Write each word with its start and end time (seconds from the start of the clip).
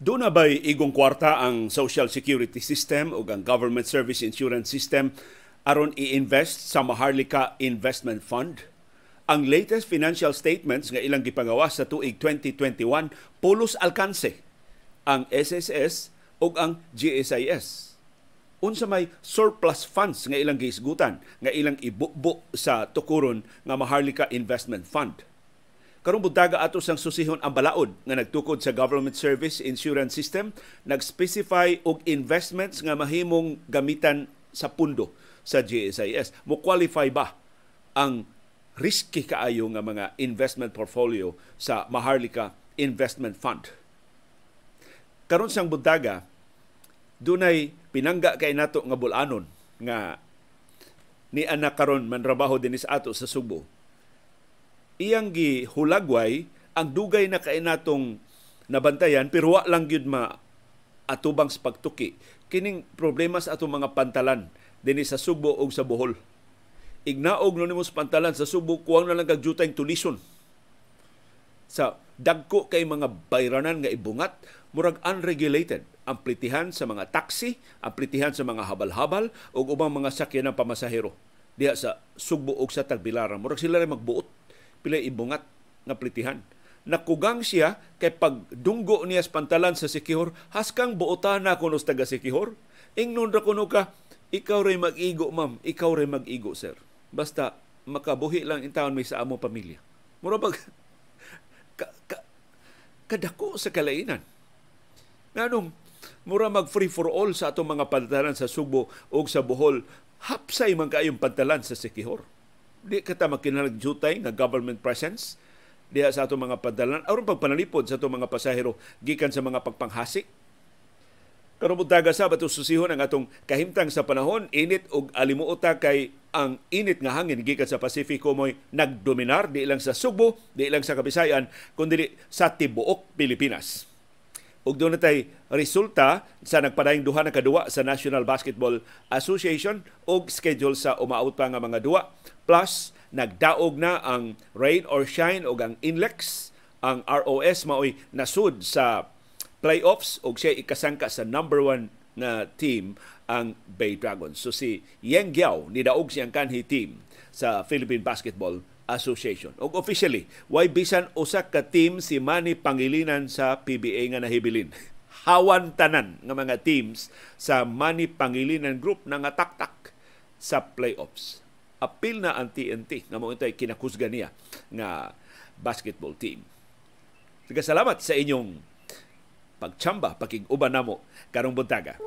Doon 0.00 0.24
na 0.24 0.32
ba'y 0.32 0.64
igong 0.64 0.96
kwarta 0.96 1.44
ang 1.44 1.68
Social 1.68 2.08
Security 2.08 2.56
System 2.56 3.12
o 3.12 3.20
ang 3.20 3.44
Government 3.44 3.84
Service 3.84 4.24
Insurance 4.24 4.72
System 4.72 5.12
aron 5.68 5.92
i-invest 5.92 6.72
sa 6.72 6.80
Maharlika 6.80 7.52
Investment 7.60 8.24
Fund? 8.24 8.64
Ang 9.28 9.44
latest 9.44 9.84
financial 9.84 10.32
statements 10.32 10.88
nga 10.88 11.04
ilang 11.04 11.20
gipagawa 11.20 11.68
sa 11.68 11.84
tuig 11.84 12.16
2021 12.16 13.12
pulos 13.44 13.76
alkanse 13.76 14.40
ang 15.04 15.28
SSS 15.28 16.08
o 16.40 16.48
ang 16.56 16.80
GSIS. 16.96 17.92
Unsa 18.64 18.88
may 18.88 19.12
surplus 19.20 19.84
funds 19.84 20.24
nga 20.24 20.40
ilang 20.40 20.56
giisgutan 20.56 21.20
nga 21.44 21.52
ilang 21.52 21.76
ibubo 21.84 22.40
sa 22.56 22.88
tukuron 22.88 23.44
nga 23.68 23.76
Maharlika 23.76 24.32
Investment 24.32 24.88
Fund 24.88 25.28
Karong 26.00 26.24
buntaga 26.24 26.64
ato 26.64 26.80
sang 26.80 26.96
susihon 26.96 27.36
ang 27.44 27.52
balaod 27.52 27.92
nga 28.08 28.16
nagtukod 28.16 28.64
sa 28.64 28.72
Government 28.72 29.12
Service 29.12 29.60
Insurance 29.60 30.16
System, 30.16 30.56
nag-specify 30.88 31.76
og 31.84 32.00
investments 32.08 32.80
nga 32.80 32.96
mahimong 32.96 33.60
gamitan 33.68 34.24
sa 34.48 34.72
pundo 34.72 35.12
sa 35.44 35.60
GSIS. 35.60 36.32
Mo 36.48 36.56
qualify 36.64 37.12
ba 37.12 37.36
ang 37.92 38.24
risky 38.80 39.28
kaayo 39.28 39.68
nga 39.76 39.84
mga 39.84 40.16
investment 40.16 40.72
portfolio 40.72 41.36
sa 41.60 41.84
Maharlika 41.92 42.56
Investment 42.80 43.36
Fund? 43.36 43.68
Karon 45.28 45.52
sang 45.52 45.68
buntaga, 45.68 46.24
dunay 47.20 47.76
pinangga 47.92 48.40
kay 48.40 48.56
nato 48.56 48.80
nga 48.80 48.96
bulanon 48.96 49.44
nga 49.76 50.16
ni 51.28 51.44
anak 51.44 51.76
karon 51.76 52.08
manrabaho 52.08 52.56
dinis 52.56 52.88
ato 52.88 53.12
sa 53.12 53.28
Subo 53.28 53.79
iyang 55.00 55.32
gihulagway 55.32 56.44
ang 56.76 56.92
dugay 56.92 57.24
na 57.26 57.40
kay 57.40 57.64
natong 57.64 58.20
nabantayan 58.68 59.32
pero 59.32 59.56
wa 59.56 59.64
lang 59.64 59.88
gyud 59.88 60.04
ma 60.04 60.36
atubang 61.08 61.48
sa 61.48 61.58
pagtuki. 61.64 62.14
Kining 62.52 62.84
problema 62.94 63.40
sa 63.40 63.56
atong 63.56 63.80
mga 63.80 63.96
pantalan 63.96 64.52
dinhi 64.84 65.02
sa 65.02 65.18
Subo 65.18 65.56
ug 65.56 65.72
sa 65.72 65.82
Bohol. 65.82 66.14
Ignaog 67.08 67.56
no 67.56 67.64
nimo 67.64 67.82
sa 67.82 67.96
pantalan 67.96 68.36
sa 68.36 68.44
Subo 68.44 68.84
kuwang 68.84 69.08
na 69.08 69.16
lang 69.16 69.26
kag 69.26 69.40
jutay 69.40 69.72
tulison 69.72 70.20
sa 71.70 71.96
dagko 72.20 72.66
kay 72.68 72.82
mga 72.84 73.30
bayranan 73.32 73.80
nga 73.80 73.90
ibungat 73.90 74.36
murag 74.76 75.00
unregulated. 75.02 75.82
Ang 76.04 76.26
plitihan 76.26 76.74
sa 76.74 76.90
mga 76.90 77.14
taxi, 77.14 77.62
ang 77.78 77.94
plitihan 77.94 78.34
sa 78.34 78.42
mga 78.42 78.66
habal-habal 78.66 79.30
ug 79.54 79.70
ubang 79.70 79.94
mga 79.94 80.10
sakyanan 80.10 80.58
pamasahero. 80.58 81.14
Diha 81.54 81.78
sa 81.78 82.02
Subo 82.18 82.54
ug 82.58 82.70
sa 82.74 82.82
Tagbilaran. 82.82 83.38
Murag 83.38 83.62
sila 83.62 83.78
rin 83.78 83.94
magbuot 83.94 84.39
pila 84.80 84.98
ibungat 85.00 85.44
nga 85.84 85.96
plitihan. 85.96 86.40
Nakugang 86.88 87.44
siya 87.44 87.76
kay 88.00 88.16
pagdunggo 88.16 89.04
niya 89.04 89.20
sa 89.20 89.36
pantalan 89.36 89.76
sa 89.76 89.86
Sikihor, 89.86 90.32
haskang 90.56 90.96
buotan 90.96 91.44
na 91.44 91.60
kuno 91.60 91.76
taga 91.76 92.08
Sikihor. 92.08 92.56
Ingnon 92.96 93.30
ra 93.30 93.44
kuno 93.44 93.68
ka, 93.68 93.92
ikaw 94.32 94.64
ray 94.64 94.80
mag-igo 94.80 95.28
ma'am, 95.30 95.60
ikaw 95.60 95.92
ray 95.92 96.08
mag-igo 96.08 96.56
sir. 96.56 96.74
Basta 97.12 97.54
makabuhi 97.84 98.42
lang 98.48 98.64
in 98.64 98.72
taon 98.72 98.96
may 98.96 99.04
sa 99.04 99.20
amo 99.20 99.36
pamilya. 99.36 99.78
Mura 100.24 100.40
pag 100.40 100.56
ka, 101.78 101.86
ka, 102.08 102.18
kadako 103.06 103.60
sa 103.60 103.68
kalainan. 103.68 104.24
Nganong 105.36 105.70
mura 106.24 106.48
mag 106.48 106.66
free 106.72 106.90
for 106.90 107.06
all 107.06 107.30
sa 107.36 107.52
atong 107.52 107.76
mga 107.76 107.92
pantalan 107.92 108.34
sa 108.34 108.48
Subo 108.48 108.88
o 109.12 109.18
sa 109.28 109.44
Bohol, 109.44 109.84
hapsay 110.32 110.72
man 110.72 110.88
kayong 110.88 111.20
pantalan 111.20 111.60
sa 111.60 111.76
Sikihor 111.76 112.24
di 112.84 113.04
kata 113.04 113.28
jutay 113.76 114.20
nga 114.24 114.32
government 114.32 114.80
presence. 114.80 115.36
Diha 115.90 116.14
sa 116.14 116.30
atong 116.30 116.46
mga 116.46 116.62
padalan 116.62 117.02
aron 117.10 117.26
pagpanalipod 117.26 117.90
sa 117.90 117.98
atong 117.98 118.14
mga 118.14 118.30
pasahero 118.30 118.78
gikan 119.02 119.34
sa 119.34 119.42
mga 119.42 119.58
pagpanghasik 119.66 120.22
karon 121.60 121.76
daga 121.84 122.14
sa 122.16 122.24
bato 122.24 122.48
susihon 122.48 122.88
ang 122.88 123.04
atong 123.04 123.28
kahimtang 123.44 123.92
sa 123.92 124.08
panahon 124.08 124.48
init 124.48 124.88
og 124.88 125.12
alimuota 125.12 125.76
kay 125.76 126.08
ang 126.32 126.56
init 126.72 127.04
nga 127.04 127.12
hangin 127.20 127.44
gikan 127.44 127.68
sa 127.68 127.76
Pasifiko 127.76 128.32
mo'y 128.32 128.56
nagdominar 128.72 129.52
di 129.52 129.68
lang 129.68 129.82
sa 129.82 129.92
Subo 129.92 130.40
di 130.56 130.72
lang 130.72 130.80
sa 130.80 130.96
Kabisayan 130.96 131.52
kundi 131.76 132.16
sa 132.32 132.54
tibuok 132.54 133.12
Pilipinas 133.12 133.89
ug 134.64 134.76
doon 134.76 134.96
natay 134.96 135.28
resulta 135.48 136.28
sa 136.44 136.60
nagpadayong 136.60 137.04
duha 137.04 137.24
na 137.24 137.32
kaduwa 137.32 137.68
sa 137.72 137.80
National 137.80 138.28
Basketball 138.28 138.84
Association 139.08 139.80
og 140.04 140.28
schedule 140.28 140.76
sa 140.76 141.00
umaot 141.00 141.32
pa 141.32 141.48
nga 141.48 141.62
mga 141.62 141.80
duwa 141.80 142.12
plus 142.44 142.92
nagdaog 143.10 143.80
na 143.80 143.98
ang 144.04 144.36
rain 144.52 144.84
or 144.86 145.08
shine 145.08 145.48
og 145.48 145.64
ang 145.64 145.74
inlex 145.80 146.50
ang 146.84 147.04
ROS 147.08 147.64
maoy 147.68 147.96
nasud 148.12 148.60
sa 148.64 149.08
playoffs 149.60 150.20
og 150.24 150.40
siya 150.40 150.56
ikasangka 150.56 151.08
sa 151.08 151.24
number 151.24 151.60
one 151.60 151.92
na 152.16 152.48
team 152.58 152.98
ang 153.30 153.54
Bay 153.64 153.94
Dragons. 153.94 154.36
So 154.36 154.50
si 154.50 154.82
Yeng 155.00 155.30
Giao 155.32 155.70
nidaog 155.70 156.10
siyang 156.10 156.34
kanhi 156.34 156.66
team 156.66 157.00
sa 157.30 157.62
Philippine 157.62 158.02
Basketball 158.02 158.60
Association. 158.92 159.54
Og 159.62 159.74
officially, 159.78 160.26
why 160.50 160.66
bisan 160.66 161.08
usa 161.14 161.46
ka 161.46 161.62
team 161.66 162.02
si 162.02 162.18
Manny 162.18 162.58
Pangilinan 162.58 163.30
sa 163.30 163.62
PBA 163.62 164.10
nga 164.14 164.22
nahibilin. 164.22 164.74
Hawan 165.28 165.76
tanan 165.76 166.16
nga 166.24 166.34
mga 166.34 166.64
teams 166.64 167.12
sa 167.36 167.62
Manny 167.68 168.08
Pangilinan 168.08 168.80
Group 168.80 169.04
na 169.04 169.20
nga 169.20 169.32
taktak 169.36 169.92
sa 170.40 170.64
playoffs. 170.64 171.44
Apil 171.80 172.24
na 172.24 172.36
ang 172.36 172.48
TNT 172.52 173.08
nga 173.08 173.20
mo 173.20 173.32
intay 173.32 173.52
kinakusga 173.52 174.08
niya 174.08 174.32
nga 174.72 175.12
basketball 175.60 176.16
team. 176.16 176.40
Sige, 177.48 177.60
salamat 177.60 178.00
sa 178.00 178.16
inyong 178.16 178.56
pagtsamba, 179.60 180.16
pakig-uban 180.16 180.72
namo 180.72 181.04
karong 181.28 181.52
buntaga. 181.52 182.00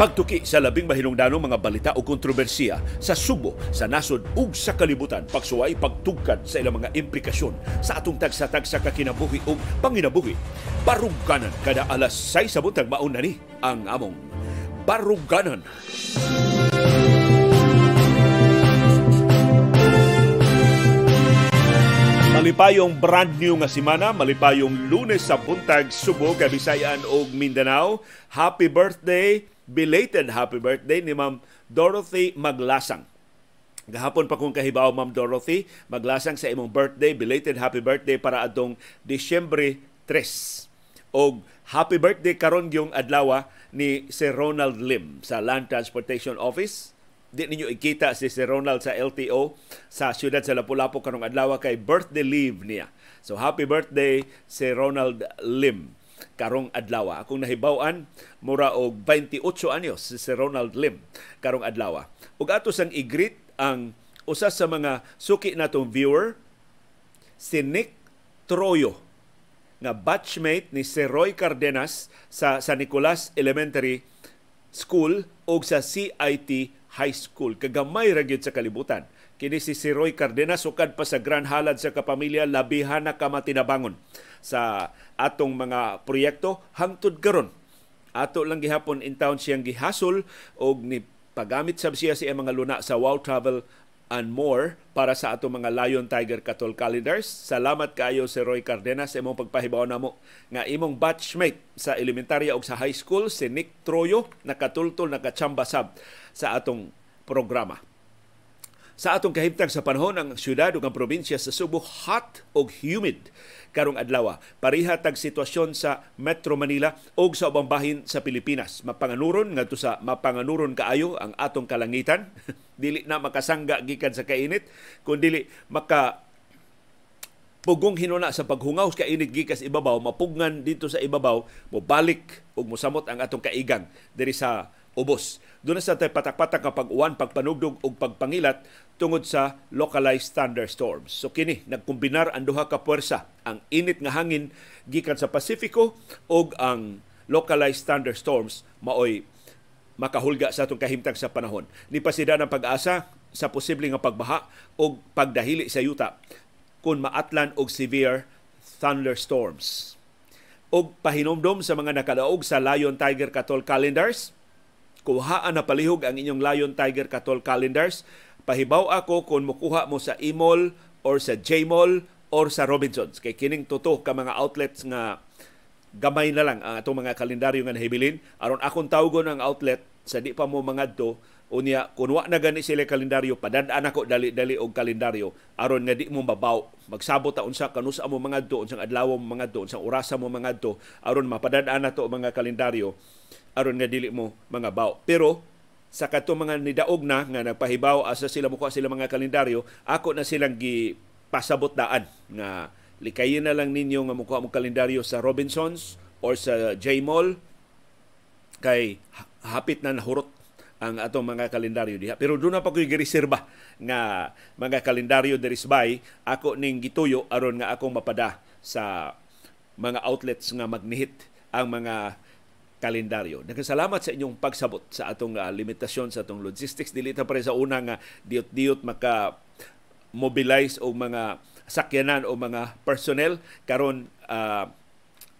Pagtuki 0.00 0.40
sa 0.48 0.64
labing 0.64 0.88
mahinungdanong 0.88 1.44
mga 1.44 1.58
balita 1.60 1.90
o 1.92 2.00
kontrobersiya 2.00 2.80
sa 2.96 3.12
Subo, 3.12 3.52
sa 3.68 3.84
nasod 3.84 4.24
ug 4.32 4.56
sa 4.56 4.72
kalibutan, 4.72 5.28
pagsuway 5.28 5.76
pagtugkad 5.76 6.40
sa 6.48 6.56
ilang 6.56 6.80
mga 6.80 6.96
implikasyon 6.96 7.52
sa 7.84 8.00
atong 8.00 8.16
tagsa-tagsa 8.16 8.80
kakinabuhi 8.80 9.44
ug 9.44 9.60
panginabuhi. 9.84 10.32
Baruganan 10.88 11.52
kada 11.60 11.84
alas 11.84 12.16
6 12.16 12.48
sa 12.48 12.64
buntag 12.64 12.88
mauna 12.88 13.20
ni 13.20 13.36
ang 13.60 13.84
among 13.84 14.16
Baruganan. 14.88 15.60
Malipayong 22.40 22.96
brand 22.96 23.36
new 23.36 23.60
nga 23.60 23.68
simana, 23.68 24.16
malipayong 24.16 24.88
lunes 24.88 25.28
sa 25.28 25.36
buntag 25.36 25.92
Subo, 25.92 26.32
Kabisayan 26.40 27.04
ug 27.04 27.28
Mindanao. 27.36 28.00
Happy 28.32 28.64
birthday 28.64 29.44
belated 29.70 30.34
happy 30.34 30.58
birthday 30.58 30.98
ni 30.98 31.14
Ma'am 31.14 31.38
Dorothy 31.70 32.34
Maglasang. 32.34 33.06
Gahapon 33.90 34.30
pa 34.30 34.38
kong 34.38 34.54
kahibaw, 34.54 34.90
Ma'am 34.94 35.10
Dorothy, 35.10 35.66
maglasang 35.90 36.38
sa 36.38 36.50
imong 36.50 36.70
birthday, 36.70 37.10
belated 37.14 37.58
happy 37.58 37.82
birthday 37.82 38.18
para 38.18 38.46
adtong 38.46 38.78
Disyembre 39.02 39.82
3. 40.06 40.70
Og 41.10 41.42
happy 41.74 41.98
birthday 41.98 42.34
karon 42.38 42.70
yung 42.70 42.94
adlaw 42.94 43.46
ni 43.74 44.06
Sir 44.10 44.34
Ronald 44.34 44.78
Lim 44.78 45.22
sa 45.26 45.42
Land 45.42 45.70
Transportation 45.70 46.38
Office. 46.38 46.94
Di 47.30 47.46
ninyo 47.46 47.70
ikita 47.70 48.14
si 48.14 48.26
Sir 48.26 48.50
Ronald 48.50 48.82
sa 48.82 48.94
LTO 48.94 49.54
sa 49.86 50.10
siyudad 50.10 50.42
sa 50.42 50.54
Lapu-Lapu 50.54 50.98
karong 50.98 51.22
adlaw 51.22 51.54
kay 51.62 51.78
birthday 51.78 52.26
leave 52.26 52.66
niya. 52.66 52.90
So 53.22 53.38
happy 53.38 53.66
birthday 53.66 54.26
si 54.50 54.70
Ronald 54.74 55.22
Lim 55.42 55.94
karong 56.40 56.72
adlaw. 56.72 57.20
Akong 57.20 57.44
nahibaw-an 57.44 58.08
mura 58.40 58.72
og 58.72 59.04
28 59.04 59.44
anyos 59.68 60.00
si 60.16 60.30
Ronald 60.32 60.72
Lim 60.72 61.04
karong 61.44 61.60
adlaw. 61.60 62.08
Ug 62.40 62.48
ato 62.48 62.72
sang 62.72 62.88
igreet 62.96 63.36
ang 63.60 63.92
usa 64.24 64.48
sa 64.48 64.64
mga 64.64 65.04
suki 65.20 65.52
natong 65.52 65.92
viewer 65.92 66.40
si 67.36 67.60
Nick 67.60 67.92
Troyo 68.48 68.96
nga 69.84 69.92
batchmate 69.92 70.72
ni 70.72 70.80
si 70.80 71.04
Roy 71.04 71.36
Cardenas 71.36 72.08
sa 72.32 72.64
San 72.64 72.80
Nicolas 72.80 73.32
Elementary 73.36 74.00
School 74.72 75.28
o 75.44 75.54
sa 75.60 75.84
CIT 75.84 76.72
High 77.00 77.16
School. 77.16 77.56
Kagamay 77.60 78.12
ra 78.12 78.24
sa 78.40 78.52
kalibutan. 78.52 79.08
Kini 79.40 79.56
si 79.56 79.72
si 79.72 79.88
Roy 79.88 80.12
Cardenas 80.12 80.68
sukad 80.68 81.00
pa 81.00 81.08
sa 81.08 81.16
Grand 81.16 81.48
Halad 81.48 81.80
sa 81.80 81.96
kapamilya 81.96 82.44
labihan 82.44 83.00
na 83.00 83.16
kamatinabangon 83.16 83.96
sa 84.44 84.92
atong 85.16 85.56
mga 85.56 86.04
proyekto 86.04 86.60
hangtod 86.76 87.24
karon. 87.24 87.48
Ato 88.12 88.44
lang 88.44 88.60
gihapon 88.60 89.00
in 89.00 89.16
town 89.16 89.40
siyang 89.40 89.64
gihasol 89.64 90.28
og 90.60 90.84
ni 90.84 91.08
pagamit 91.32 91.80
sab 91.80 91.96
siya 91.96 92.12
sa 92.12 92.28
mga 92.28 92.52
luna 92.52 92.84
sa 92.84 93.00
Wow 93.00 93.24
Travel 93.24 93.64
and 94.12 94.28
more 94.28 94.76
para 94.92 95.16
sa 95.16 95.32
ato 95.32 95.48
mga 95.48 95.72
Lion 95.72 96.04
Tiger 96.04 96.44
Katol 96.44 96.76
calendars. 96.76 97.24
Salamat 97.24 97.96
kayo 97.96 98.28
si 98.28 98.44
Roy 98.44 98.60
Cardenas 98.60 99.16
imong 99.16 99.40
pagpahibaw 99.40 99.88
namo 99.88 100.20
nga 100.52 100.68
imong 100.68 101.00
batchmate 101.00 101.64
sa 101.80 101.96
elementarya 101.96 102.52
ug 102.52 102.60
sa 102.60 102.76
high 102.76 102.92
school 102.92 103.32
si 103.32 103.48
Nick 103.48 103.88
Troyo 103.88 104.28
nakatultol 104.44 105.08
nakachamba 105.08 105.64
sab 105.64 105.96
sa 106.36 106.60
atong 106.60 106.92
programa 107.24 107.80
Sa 109.00 109.16
atong 109.16 109.32
kahimtang 109.32 109.72
sa 109.72 109.80
panahon 109.80 110.20
ang 110.20 110.36
syudad 110.36 110.76
ug 110.76 110.84
ang 110.84 110.92
probinsya 110.92 111.40
sa 111.40 111.48
Subo 111.48 111.80
hot 111.80 112.44
ug 112.52 112.68
humid 112.84 113.32
karong 113.72 113.96
adlaw. 113.96 114.36
Pariha 114.60 115.00
tag 115.00 115.16
sitwasyon 115.16 115.72
sa 115.72 116.04
Metro 116.20 116.52
Manila 116.52 116.92
ug 117.16 117.32
sa 117.32 117.48
ubang 117.48 117.64
bahin 117.64 118.04
sa 118.04 118.20
Pilipinas. 118.20 118.84
Mapanganuron 118.84 119.56
ngadto 119.56 119.80
sa 119.80 119.96
mapanganuron 120.04 120.76
kaayo 120.76 121.16
ang 121.16 121.32
atong 121.40 121.64
kalangitan. 121.64 122.28
dili 122.80 123.08
na 123.08 123.16
makasangga 123.16 123.80
gikan 123.88 124.12
sa 124.12 124.28
kainit 124.28 124.68
kun 125.04 125.20
dili 125.20 125.48
maka 125.68 126.24
pugong 127.60 127.96
hinuna 128.00 128.32
sa 128.32 128.48
paghungaw 128.48 128.88
sa 128.88 129.04
kainit 129.04 129.32
gikas 129.32 129.60
ibabaw 129.60 130.00
mapugngan 130.00 130.64
dito 130.64 130.88
sa 130.88 130.96
ibabaw 130.96 131.44
mobalik 131.68 132.40
ug 132.56 132.64
mosamot 132.72 133.04
ang 133.04 133.20
atong 133.20 133.44
kaigang 133.44 133.84
diri 134.16 134.32
sa 134.32 134.72
ubos. 134.98 135.38
Doon 135.60 135.78
sa 135.78 135.94
tay 136.00 136.08
patak-patak 136.08 136.64
nga 136.64 136.72
pag-uwan, 136.72 137.20
pagpanugdog 137.20 137.78
ug 137.84 137.94
pagpangilat 138.00 138.64
tungod 138.96 139.28
sa 139.28 139.60
localized 139.68 140.32
thunderstorms. 140.32 141.12
So 141.12 141.28
kini 141.28 141.64
nagkombinar 141.68 142.32
ang 142.32 142.48
duha 142.48 142.66
ka 142.66 142.80
puwersa, 142.80 143.28
ang 143.44 143.60
init 143.68 144.00
nga 144.00 144.16
hangin 144.16 144.52
gikan 144.88 145.20
sa 145.20 145.28
Pasifiko 145.28 145.94
ug 146.32 146.56
ang 146.56 147.04
localized 147.30 147.84
thunderstorms 147.86 148.66
maoy 148.82 149.22
makahulga 150.00 150.48
sa 150.48 150.64
atong 150.64 150.80
kahimtang 150.80 151.14
sa 151.14 151.28
panahon. 151.28 151.68
Ni 151.92 152.00
pasida 152.00 152.40
ng 152.40 152.48
pag-asa 152.48 153.12
sa 153.36 153.52
posible 153.52 153.84
nga 153.92 154.00
pagbaha 154.00 154.48
o 154.80 154.96
pagdahili 155.12 155.68
sa 155.68 155.84
yuta 155.84 156.16
kung 156.80 157.04
maatlan 157.04 157.52
og 157.60 157.68
severe 157.68 158.24
thunderstorms. 158.80 160.00
Og 160.72 160.96
pahinomdom 161.04 161.60
sa 161.60 161.76
mga 161.76 162.00
nakadaog 162.00 162.40
sa 162.40 162.56
Lion 162.62 162.96
Tiger 162.96 163.28
Katol 163.28 163.60
calendars, 163.60 164.32
kuhaan 165.02 165.56
na 165.56 165.64
palihog 165.64 166.04
ang 166.04 166.16
inyong 166.16 166.40
Lion 166.40 166.72
Tiger 166.76 167.08
Katol 167.08 167.40
calendars. 167.40 168.04
Pahibaw 168.44 168.88
ako 168.92 169.28
kung 169.28 169.44
mukuha 169.44 169.88
mo 169.88 170.00
sa 170.00 170.16
Imol 170.20 170.72
or 171.04 171.20
sa 171.20 171.36
Jmall 171.36 172.04
or 172.30 172.48
sa 172.48 172.64
Robinsons. 172.64 173.18
Kay 173.18 173.34
kining 173.34 173.66
tuto 173.66 174.00
ka 174.00 174.14
mga 174.14 174.36
outlets 174.36 174.86
nga 174.86 175.20
gamay 175.96 176.30
na 176.30 176.46
lang 176.46 176.58
ang 176.62 176.78
atong 176.78 177.02
mga 177.02 177.18
kalendaryo 177.18 177.66
nga 177.66 177.74
nahibilin. 177.74 178.22
Aron 178.38 178.62
akong 178.62 178.86
tawgon 178.86 179.26
ang 179.26 179.42
outlet 179.42 179.82
sa 180.06 180.22
di 180.22 180.32
pa 180.32 180.46
mo 180.46 180.62
mga 180.62 180.94
do 180.94 181.18
unya 181.50 181.90
kun 181.98 182.14
wa 182.14 182.24
na 182.30 182.38
gani 182.38 182.62
sila 182.62 182.86
kalendaryo 182.86 183.34
padadaan 183.34 183.82
ako 183.90 184.06
dali-dali 184.06 184.54
og 184.54 184.70
kalendaryo 184.70 185.34
aron 185.58 185.82
nga 185.82 185.98
di 185.98 186.06
mo 186.06 186.22
mabaw 186.22 186.62
magsabot 186.86 187.34
ta 187.34 187.42
unsa 187.42 187.74
kanusa 187.74 188.06
mo 188.06 188.22
mga 188.22 188.46
do 188.46 188.62
unsang 188.62 188.78
adlaw 188.78 189.10
mo 189.18 189.34
mga 189.34 189.50
do 189.50 189.66
unsang 189.66 189.82
orasa 189.82 190.14
mo 190.14 190.30
mga 190.30 190.62
do 190.62 190.78
aron 191.02 191.26
mapadadaan 191.26 191.82
nato 191.82 192.06
mga 192.06 192.30
kalendaryo 192.30 192.94
aron 193.54 193.76
nga 193.78 193.88
dili 193.90 194.10
mo 194.12 194.34
mga 194.50 194.70
baw. 194.70 195.02
Pero 195.02 195.42
sa 195.90 196.06
kato 196.06 196.38
mga 196.38 196.62
nidaog 196.62 197.02
na 197.02 197.26
nga 197.26 197.42
nagpahibaw 197.42 198.06
asa 198.06 198.30
sila 198.30 198.46
mukuha 198.46 198.70
sila 198.70 198.86
mga 198.86 199.10
kalendaryo, 199.10 199.66
ako 199.82 200.14
na 200.14 200.22
silang 200.22 200.54
gi 200.54 200.94
pasabot 201.30 201.74
daan 201.74 202.06
nga 202.30 202.70
likayin 203.02 203.46
na 203.46 203.56
lang 203.56 203.74
ninyo 203.74 204.06
nga 204.06 204.14
mukuha 204.14 204.42
mo 204.44 204.48
kalendaryo 204.52 205.02
sa 205.02 205.18
Robinsons 205.18 205.98
or 206.22 206.38
sa 206.38 206.78
J 206.78 207.02
Mall 207.02 207.40
kay 208.60 209.00
hapit 209.40 209.80
na 209.80 209.96
nahurot 209.96 210.28
ang 210.80 210.96
atong 210.96 211.36
mga 211.36 211.52
kalendaryo 211.52 212.00
diha. 212.00 212.16
Pero 212.16 212.40
doon 212.40 212.56
na 212.56 212.64
pa 212.64 212.72
ko'y 212.72 212.88
gireserba 212.88 213.44
nga 213.76 214.32
mga 214.56 214.80
kalendaryo 214.80 215.36
diri 215.36 215.60
bay 215.68 216.00
ako 216.24 216.56
ning 216.56 216.80
gituyo 216.80 217.28
aron 217.28 217.60
nga 217.60 217.76
akong 217.76 217.92
mapada 217.92 218.40
sa 218.64 219.12
mga 219.76 220.00
outlets 220.00 220.48
nga 220.56 220.64
magnihit 220.64 221.12
ang 221.52 221.68
mga 221.68 222.16
kalendaryo. 222.80 223.44
Nagkasalamat 223.44 224.00
sa 224.00 224.10
inyong 224.16 224.40
pagsabot 224.40 224.80
sa 224.88 225.12
atong 225.12 225.36
uh, 225.36 225.52
limitasyon 225.52 226.08
sa 226.08 226.24
atong 226.24 226.40
logistics. 226.40 226.96
Dili 226.96 227.12
ta 227.12 227.28
pare 227.28 227.44
sa 227.44 227.52
una 227.52 227.76
nga 227.84 227.96
diot-diot 228.24 228.80
maka 228.80 229.36
mobilize 230.16 230.80
o 230.80 230.88
mga 230.90 231.38
sakyanan 231.68 232.24
o 232.24 232.34
mga 232.34 232.80
personnel 232.82 233.38
karon 233.68 234.08
uh, 234.26 234.66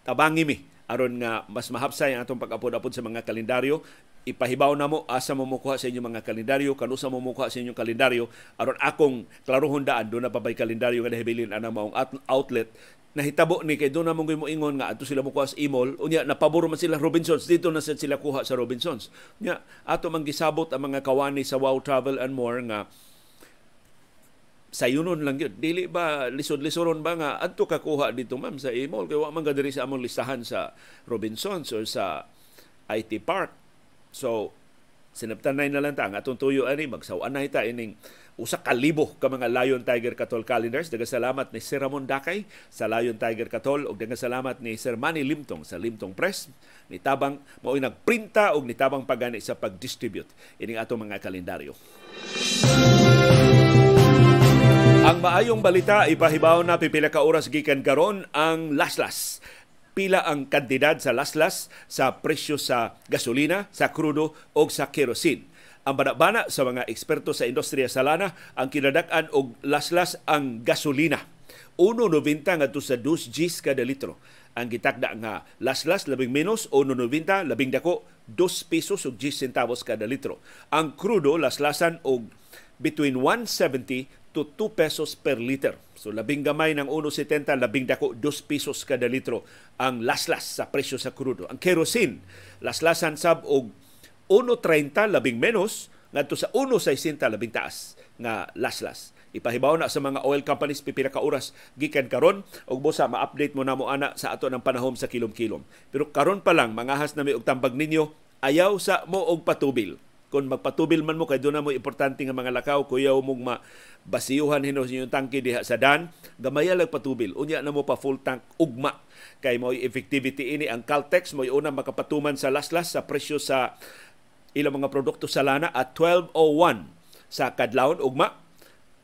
tabangi 0.07 0.47
mi 0.47 0.57
aron 0.87 1.19
nga 1.19 1.43
mas 1.51 1.67
mahapsay 1.71 2.15
ang 2.15 2.23
atong 2.23 2.39
pag-apod-apod 2.39 2.95
sa 2.95 3.03
mga 3.03 3.27
kalendaryo 3.27 3.83
ipahibaw 4.29 4.77
na 4.77 4.85
mo 4.85 5.09
asa 5.09 5.33
mo 5.33 5.49
mukuha 5.49 5.81
sa 5.81 5.89
inyong 5.89 6.13
mga 6.13 6.23
kalendaryo 6.23 6.77
kanusa 6.77 7.09
mo 7.09 7.25
mukuha 7.25 7.49
sa 7.49 7.57
inyong 7.57 7.77
kalendaryo 7.77 8.29
aron 8.61 8.77
akong 8.77 9.25
klarohon 9.49 9.89
daan 9.89 10.13
do 10.13 10.21
na 10.21 10.29
pa 10.29 10.45
bay 10.45 10.53
kalendaryo 10.53 11.01
nga 11.01 11.13
nahibilin 11.13 11.57
ana 11.57 11.73
maong 11.73 11.97
outlet. 12.29 12.69
Nahitabo 13.11 13.67
ni 13.67 13.75
kay 13.75 13.91
doon 13.91 14.07
na 14.07 14.15
mong 14.15 14.39
mo 14.39 14.47
ingon 14.47 14.79
nga 14.79 14.93
ato 14.95 15.03
sila 15.03 15.25
mukuha 15.25 15.51
sa 15.51 15.59
imol 15.59 15.99
unya 15.99 16.23
napabor 16.23 16.71
man 16.71 16.79
sila 16.79 17.01
Robinsons. 17.01 17.49
Dito 17.49 17.73
na 17.73 17.83
sila 17.83 18.21
kuha 18.21 18.47
sa 18.47 18.55
Robinsons. 18.55 19.11
Nya 19.43 19.65
ato 19.83 20.13
man 20.13 20.23
gisabot 20.23 20.71
ang 20.71 20.93
mga 20.93 21.03
kawani 21.03 21.43
sa 21.43 21.59
Wow 21.59 21.83
Travel 21.83 22.23
and 22.23 22.37
More 22.37 22.63
nga 22.71 22.87
sayunon 24.71 25.27
lang 25.27 25.43
yun. 25.43 25.59
Dili 25.59 25.91
ba 25.91 26.31
lisod-lisoron 26.31 27.03
ba 27.03 27.19
nga 27.19 27.31
adto 27.43 27.67
ka 27.67 27.83
kuha 27.83 28.15
dito 28.15 28.39
ma'am 28.39 28.57
sa 28.63 28.71
imol 28.71 29.11
kay 29.11 29.19
wa 29.19 29.35
man 29.35 29.43
diri 29.43 29.75
sa 29.75 29.85
among 29.91 30.07
listahan 30.07 30.47
sa 30.47 30.71
Robinsons 31.11 31.75
or 31.75 31.83
sa 31.83 32.31
IT 32.87 33.27
Park. 33.27 33.60
So 34.11 34.55
sinabtanay 35.11 35.75
na 35.75 35.83
lang 35.83 35.99
ta 35.99 36.07
ang 36.07 36.15
atong 36.15 36.39
tuyo 36.39 36.71
ani 36.71 36.87
magsawan 36.87 37.35
na 37.35 37.43
ita 37.43 37.67
ining 37.67 37.99
usa 38.41 38.63
ka 38.63 38.73
libo 38.73 39.19
ka 39.19 39.29
mga 39.29 39.53
Lion 39.53 39.83
Tiger 39.85 40.17
Katol 40.17 40.49
calendars. 40.49 40.89
Daga 40.89 41.05
salamat 41.05 41.53
ni 41.53 41.61
Sir 41.61 41.85
Ramon 41.85 42.09
Dakay 42.09 42.49
sa 42.73 42.89
Lion 42.89 43.21
Tiger 43.21 43.53
Katol 43.53 43.85
ug 43.85 44.01
daga 44.01 44.17
salamat 44.17 44.65
ni 44.65 44.81
Sir 44.81 44.97
Manny 44.97 45.27
Limtong 45.27 45.67
sa 45.67 45.77
Limtong 45.77 46.17
Press. 46.17 46.49
Ni 46.89 46.97
tabang 47.03 47.37
mao 47.61 47.77
nagprinta 47.77 48.57
og 48.57 48.65
tabang 48.73 49.05
pagani 49.05 49.45
sa 49.45 49.59
pag-distribute 49.59 50.31
ining 50.57 50.81
atong 50.81 51.05
mga 51.05 51.21
kalendaryo. 51.21 51.77
Ang 55.01 55.19
maayong 55.25 55.65
balita 55.65 56.07
ipahibaw 56.07 56.61
na 56.61 56.77
pipila 56.77 57.09
ka 57.09 57.25
oras 57.25 57.49
gikan 57.49 57.81
karon 57.81 58.29
ang 58.37 58.77
laslas 58.77 59.41
pila 59.93 60.23
ang 60.23 60.47
kantidad 60.47 60.99
sa 60.99 61.15
laslas 61.15 61.69
sa 61.91 62.23
presyo 62.23 62.57
sa 62.57 62.99
gasolina, 63.11 63.67
sa 63.75 63.91
krudo 63.91 64.35
o 64.55 64.63
sa 64.71 64.89
kerosene. 64.95 65.47
Ang 65.89 65.97
banabana 65.97 66.47
sa 66.53 66.69
mga 66.69 66.85
eksperto 66.93 67.33
sa 67.33 67.49
industriya 67.49 67.89
sa 67.89 68.05
lana 68.05 68.37
ang 68.53 68.69
kinadak-an 68.69 69.33
og 69.33 69.57
laslas 69.65 70.21
ang 70.29 70.61
gasolina. 70.61 71.25
1.90 71.81 72.61
ngadto 72.61 72.85
sa 72.85 73.01
2 73.01 73.33
Gs 73.33 73.65
kada 73.65 73.81
litro. 73.81 74.21
Ang 74.53 74.69
gitakda 74.69 75.17
nga 75.17 75.49
laslas 75.57 76.05
labing 76.05 76.29
menos 76.29 76.69
1.90 76.69 77.49
labing 77.49 77.73
dako 77.73 78.05
2 78.29 78.69
pesos 78.69 79.09
ug 79.09 79.17
10 79.17 79.49
centavos 79.49 79.81
kada 79.81 80.05
litro. 80.05 80.45
Ang 80.69 80.93
krudo 81.01 81.41
laslasan 81.41 82.05
og 82.05 82.29
between 82.81 83.21
170 83.25 84.09
to 84.31 84.47
2 84.55 84.79
pesos 84.79 85.19
per 85.19 85.39
liter. 85.39 85.75
So 85.99 86.15
labing 86.15 86.47
gamay 86.47 86.75
ng 86.79 86.87
1.70, 86.87 87.59
labing 87.59 87.87
dako 87.91 88.15
2 88.15 88.23
pesos 88.47 88.87
kada 88.87 89.11
litro 89.11 89.43
ang 89.77 90.07
laslas 90.07 90.61
sa 90.61 90.71
presyo 90.71 90.97
sa 90.97 91.11
krudo. 91.11 91.51
Ang 91.51 91.59
kerosene, 91.59 92.23
laslasan 92.63 93.19
sab 93.19 93.43
og 93.47 93.75
1.30 94.31 95.11
labing 95.11 95.43
menos 95.43 95.91
ngadto 96.15 96.39
sa 96.39 96.51
1.60 96.55 97.19
labing 97.19 97.51
taas 97.51 97.99
nga 98.19 98.47
laslas. 98.55 99.11
Ipahibaw 99.31 99.79
na 99.79 99.87
sa 99.87 100.03
mga 100.03 100.27
oil 100.27 100.43
companies 100.43 100.83
pipila 100.83 101.07
ka 101.07 101.23
oras 101.23 101.55
gikan 101.79 102.11
karon 102.11 102.43
ug 102.67 102.79
busa 102.83 103.07
ma-update 103.07 103.55
mo 103.55 103.63
na 103.63 103.79
mo 103.79 103.87
ana 103.87 104.11
sa 104.19 104.35
ato 104.35 104.51
ng 104.51 104.59
panahom 104.63 104.99
sa 104.99 105.07
kilom-kilom. 105.07 105.63
Pero 105.95 106.11
karon 106.11 106.43
pa 106.43 106.51
lang 106.51 106.75
mangahas 106.75 107.15
na 107.15 107.23
mi 107.23 107.31
og 107.31 107.47
tambag 107.47 107.79
ninyo 107.79 108.11
ayaw 108.43 108.75
sa 108.83 109.07
mo 109.07 109.23
og 109.23 109.47
patubil. 109.47 110.03
Kung 110.31 110.47
magpatubil 110.47 111.03
man 111.03 111.19
mo 111.19 111.27
kay 111.27 111.43
doon 111.43 111.59
na 111.59 111.65
mo 111.67 111.75
importante 111.75 112.23
nga 112.23 112.31
mga 112.31 112.55
lakaw 112.55 112.87
kuyaw 112.87 113.19
mo 113.19 113.35
ma 113.35 113.59
basiyuhan 114.07 114.63
hinos 114.63 114.95
yung 114.95 115.11
tangke 115.11 115.43
diha 115.43 115.67
sa 115.67 115.75
dan 115.75 116.15
gamaya 116.39 116.79
lang 116.79 116.87
patubil. 116.87 117.35
Unya 117.35 117.59
na 117.67 117.75
mo 117.75 117.83
pa 117.83 117.99
full 117.99 118.23
tank 118.23 118.47
ugma. 118.55 119.03
Kay 119.43 119.59
mo 119.59 119.75
effectivity 119.75 120.55
ini. 120.55 120.71
Ang 120.71 120.87
Caltex 120.87 121.35
mo 121.35 121.43
una 121.43 121.75
makapatuman 121.75 122.39
sa 122.39 122.55
laslas 122.55 122.95
sa 122.95 123.11
presyo 123.11 123.43
sa 123.43 123.75
ilang 124.55 124.79
mga 124.79 124.95
produkto 124.95 125.27
sa 125.27 125.43
lana 125.43 125.75
at 125.75 125.99
12.01 125.99 126.31
sa 127.27 127.59
kadlawon 127.59 127.99
ugma. 127.99 128.39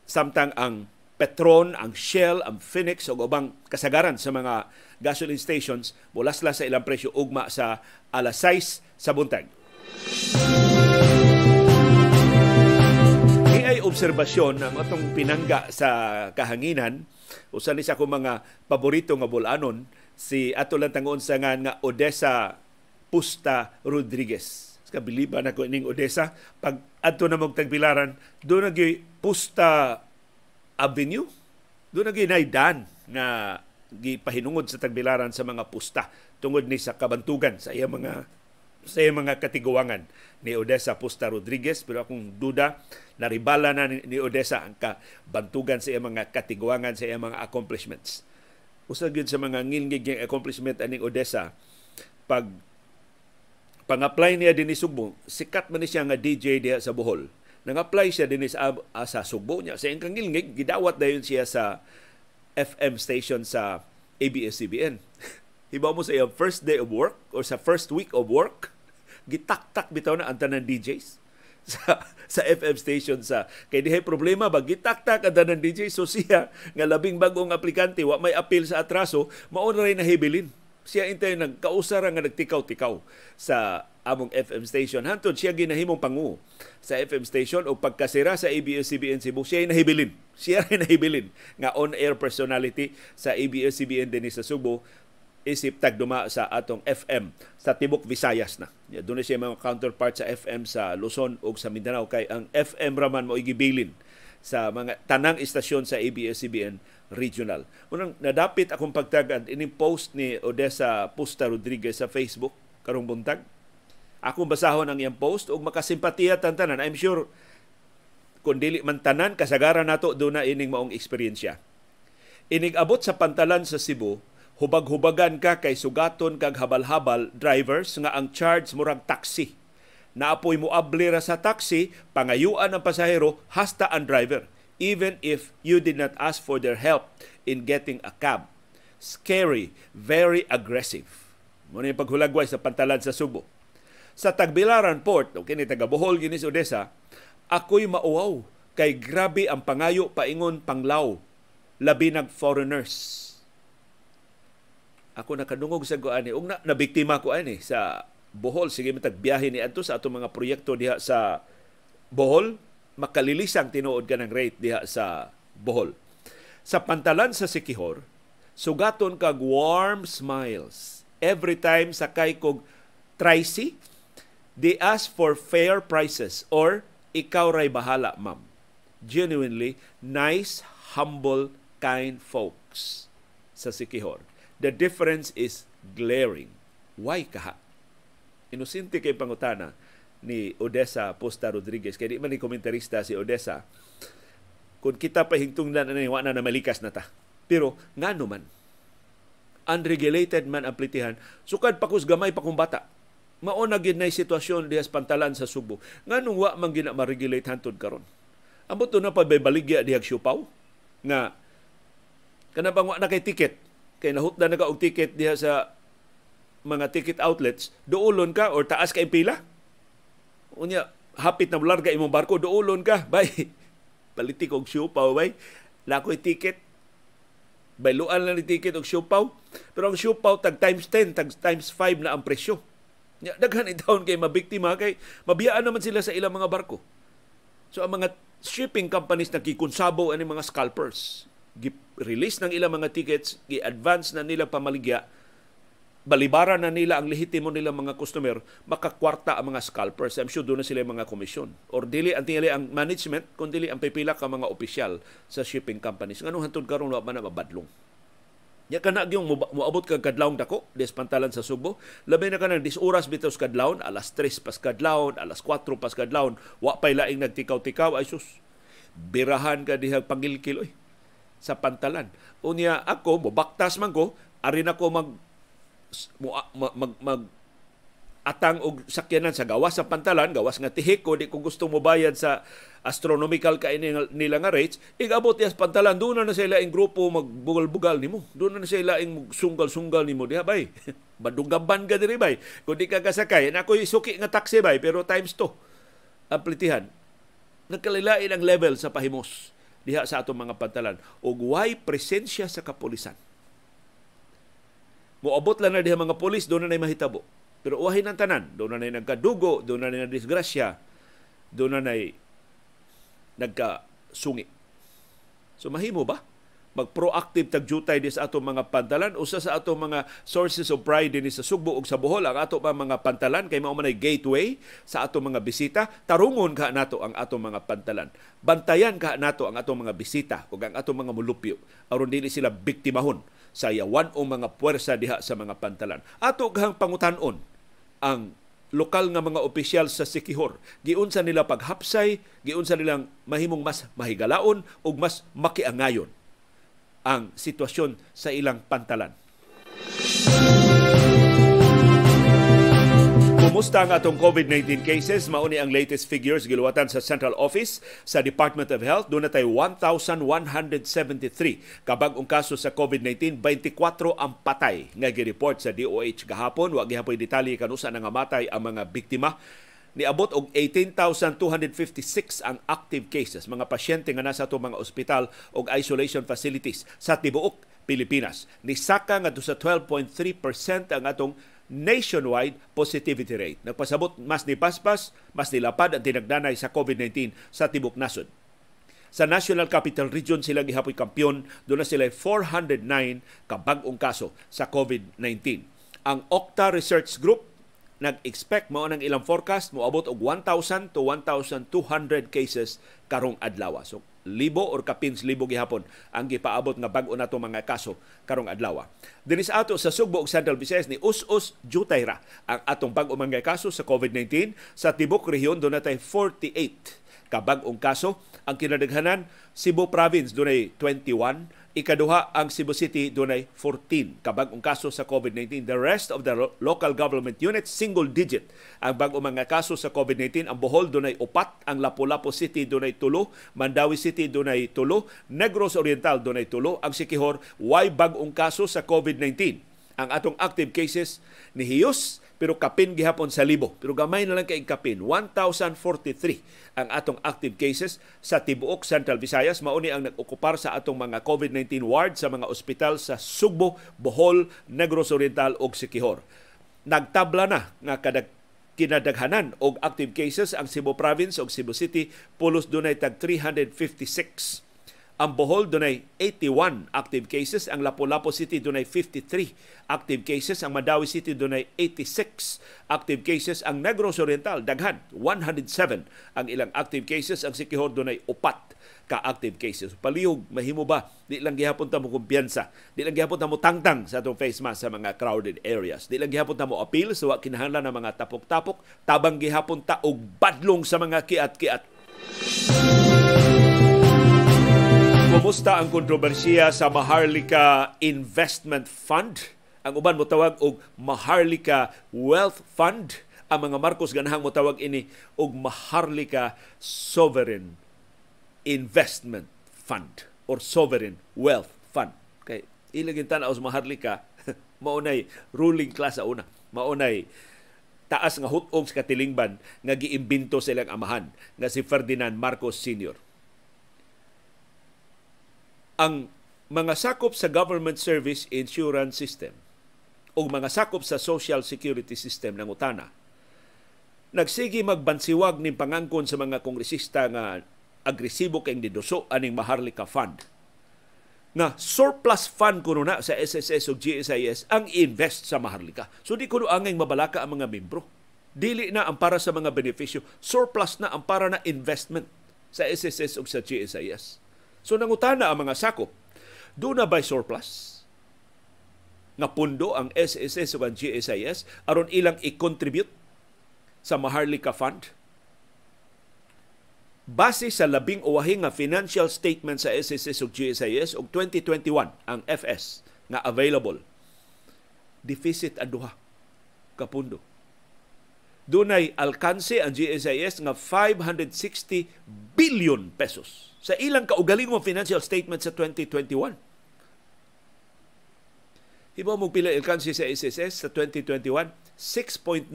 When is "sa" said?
4.21-4.29, 6.53-6.63, 7.49-7.83, 8.95-9.11, 15.71-15.87, 17.87-17.95, 21.23-21.39, 34.67-34.83, 35.31-35.47, 36.75-36.99, 37.55-37.71, 38.83-39.01, 45.81-45.95, 46.93-47.09, 49.27-49.41, 56.83-56.91, 58.47-58.75, 59.07-59.23, 59.79-59.87, 61.47-61.83, 63.47-63.83, 66.03-66.15, 67.43-67.59, 71.67-71.99, 72.31-72.41, 73.19-73.51, 78.63-78.79, 83.35-83.83, 86.79-86.95, 88.39-88.47, 93.19-93.35, 94.31-94.47, 96.27-96.51, 97.55-97.71, 100.19-100.27, 100.67-100.99, 101.55-101.71, 104.43-104.69, 105.87-105.97, 112.03-112.11, 123.03-123.19, 123.67-123.75, 131.21-131.37, 142.49-142.61, 143.01-143.13, 144.17-144.33, 155.81-155.97, 157.57-158.05, 159.81-159.97, 161.01-161.41, 164.85-165.33, 166.61-166.85, 167.33-167.49, 183.57-183.73, 205.37-205.45, 215.33-215.73, 236.05-236.13, 255.27-255.43, 261.31-261.39, 263.31-263.47, 271.41-271.57, 279.31-279.47, 279.79-279.87, 282.19-282.43, 285.39-285.55, 298.75-298.91, 300.03-300.19, 302.51-302.59, 318.13-318.29, 319.41-319.57, 321.33-321.41, 321.89-321.97, 324.85-325.09, 333.49-333.73, 335.25-335.33, 339.89-340.05, 348.11-348.35, 356.91-357.01, 358.05-358.21, 362.53-362.69, 365.63-365.73, 377.01-377.17, 379.41-379.57, 386.55-386.71, 387.51-387.67, 389.07-389.23, 394.51-394.67, 409.79-409.89, 413.71-413.87, 414.75-414.91, 424.89-425.05, 429.77-429.93, 438.65-438.81, 443.33-443.41, 448.21-448.45, 450.61-450.77, 452.13-452.29, 453.01-453.17, 484.05-484.21, 484.85-484.93, 487.17-487.33, 490.85-491.01, 496.73-496.89, 513.53-513.61, 516.17-516.25, 518.89-519.05, 527.33-527.49, 531.01-531.17, 536.27-536.37, 543.25-543.33, 545.49-545.57, 549.41-549.49, 552.69-552.85, 553.49-553.61, 564.01-564.17, 567.69-567.85, 569.83-569.91, 583.81-583.93, 585.63-585.71, 590.13-590.29, 590.85-590.87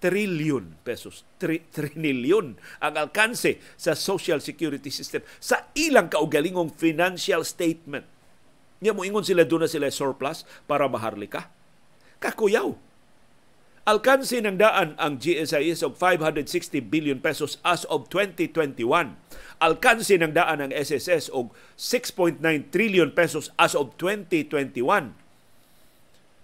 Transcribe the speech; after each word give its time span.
trillion 0.00 0.64
pesos. 0.86 1.26
3 1.42 1.70
trillion 1.74 2.56
ang 2.80 2.94
alkanse 2.96 3.60
sa 3.76 3.92
social 3.92 4.40
security 4.40 4.88
system 4.88 5.20
sa 5.42 5.68
ilang 5.76 6.08
kaugalingong 6.08 6.72
financial 6.72 7.44
statement. 7.44 8.06
Nya 8.80 8.96
mo 8.96 9.04
ingon 9.04 9.26
sila 9.26 9.44
doon 9.44 9.68
na 9.68 9.70
sila 9.70 9.92
surplus 9.92 10.48
para 10.64 10.88
maharlika. 10.88 11.52
Kakuyaw 12.16 12.89
Alkansi 13.88 14.44
ng 14.44 14.60
daan 14.60 14.92
ang 15.00 15.16
GSIS 15.16 15.80
og 15.80 15.96
560 15.96 16.84
billion 16.92 17.16
pesos 17.16 17.56
as 17.64 17.88
of 17.88 18.12
2021. 18.12 19.16
Alkansi 19.56 20.20
ng 20.20 20.36
daan 20.36 20.60
ang 20.60 20.72
SSS 20.72 21.32
og 21.32 21.56
6.9 21.80 22.44
trillion 22.68 23.08
pesos 23.08 23.48
as 23.56 23.72
of 23.72 23.96
2021. 23.96 25.16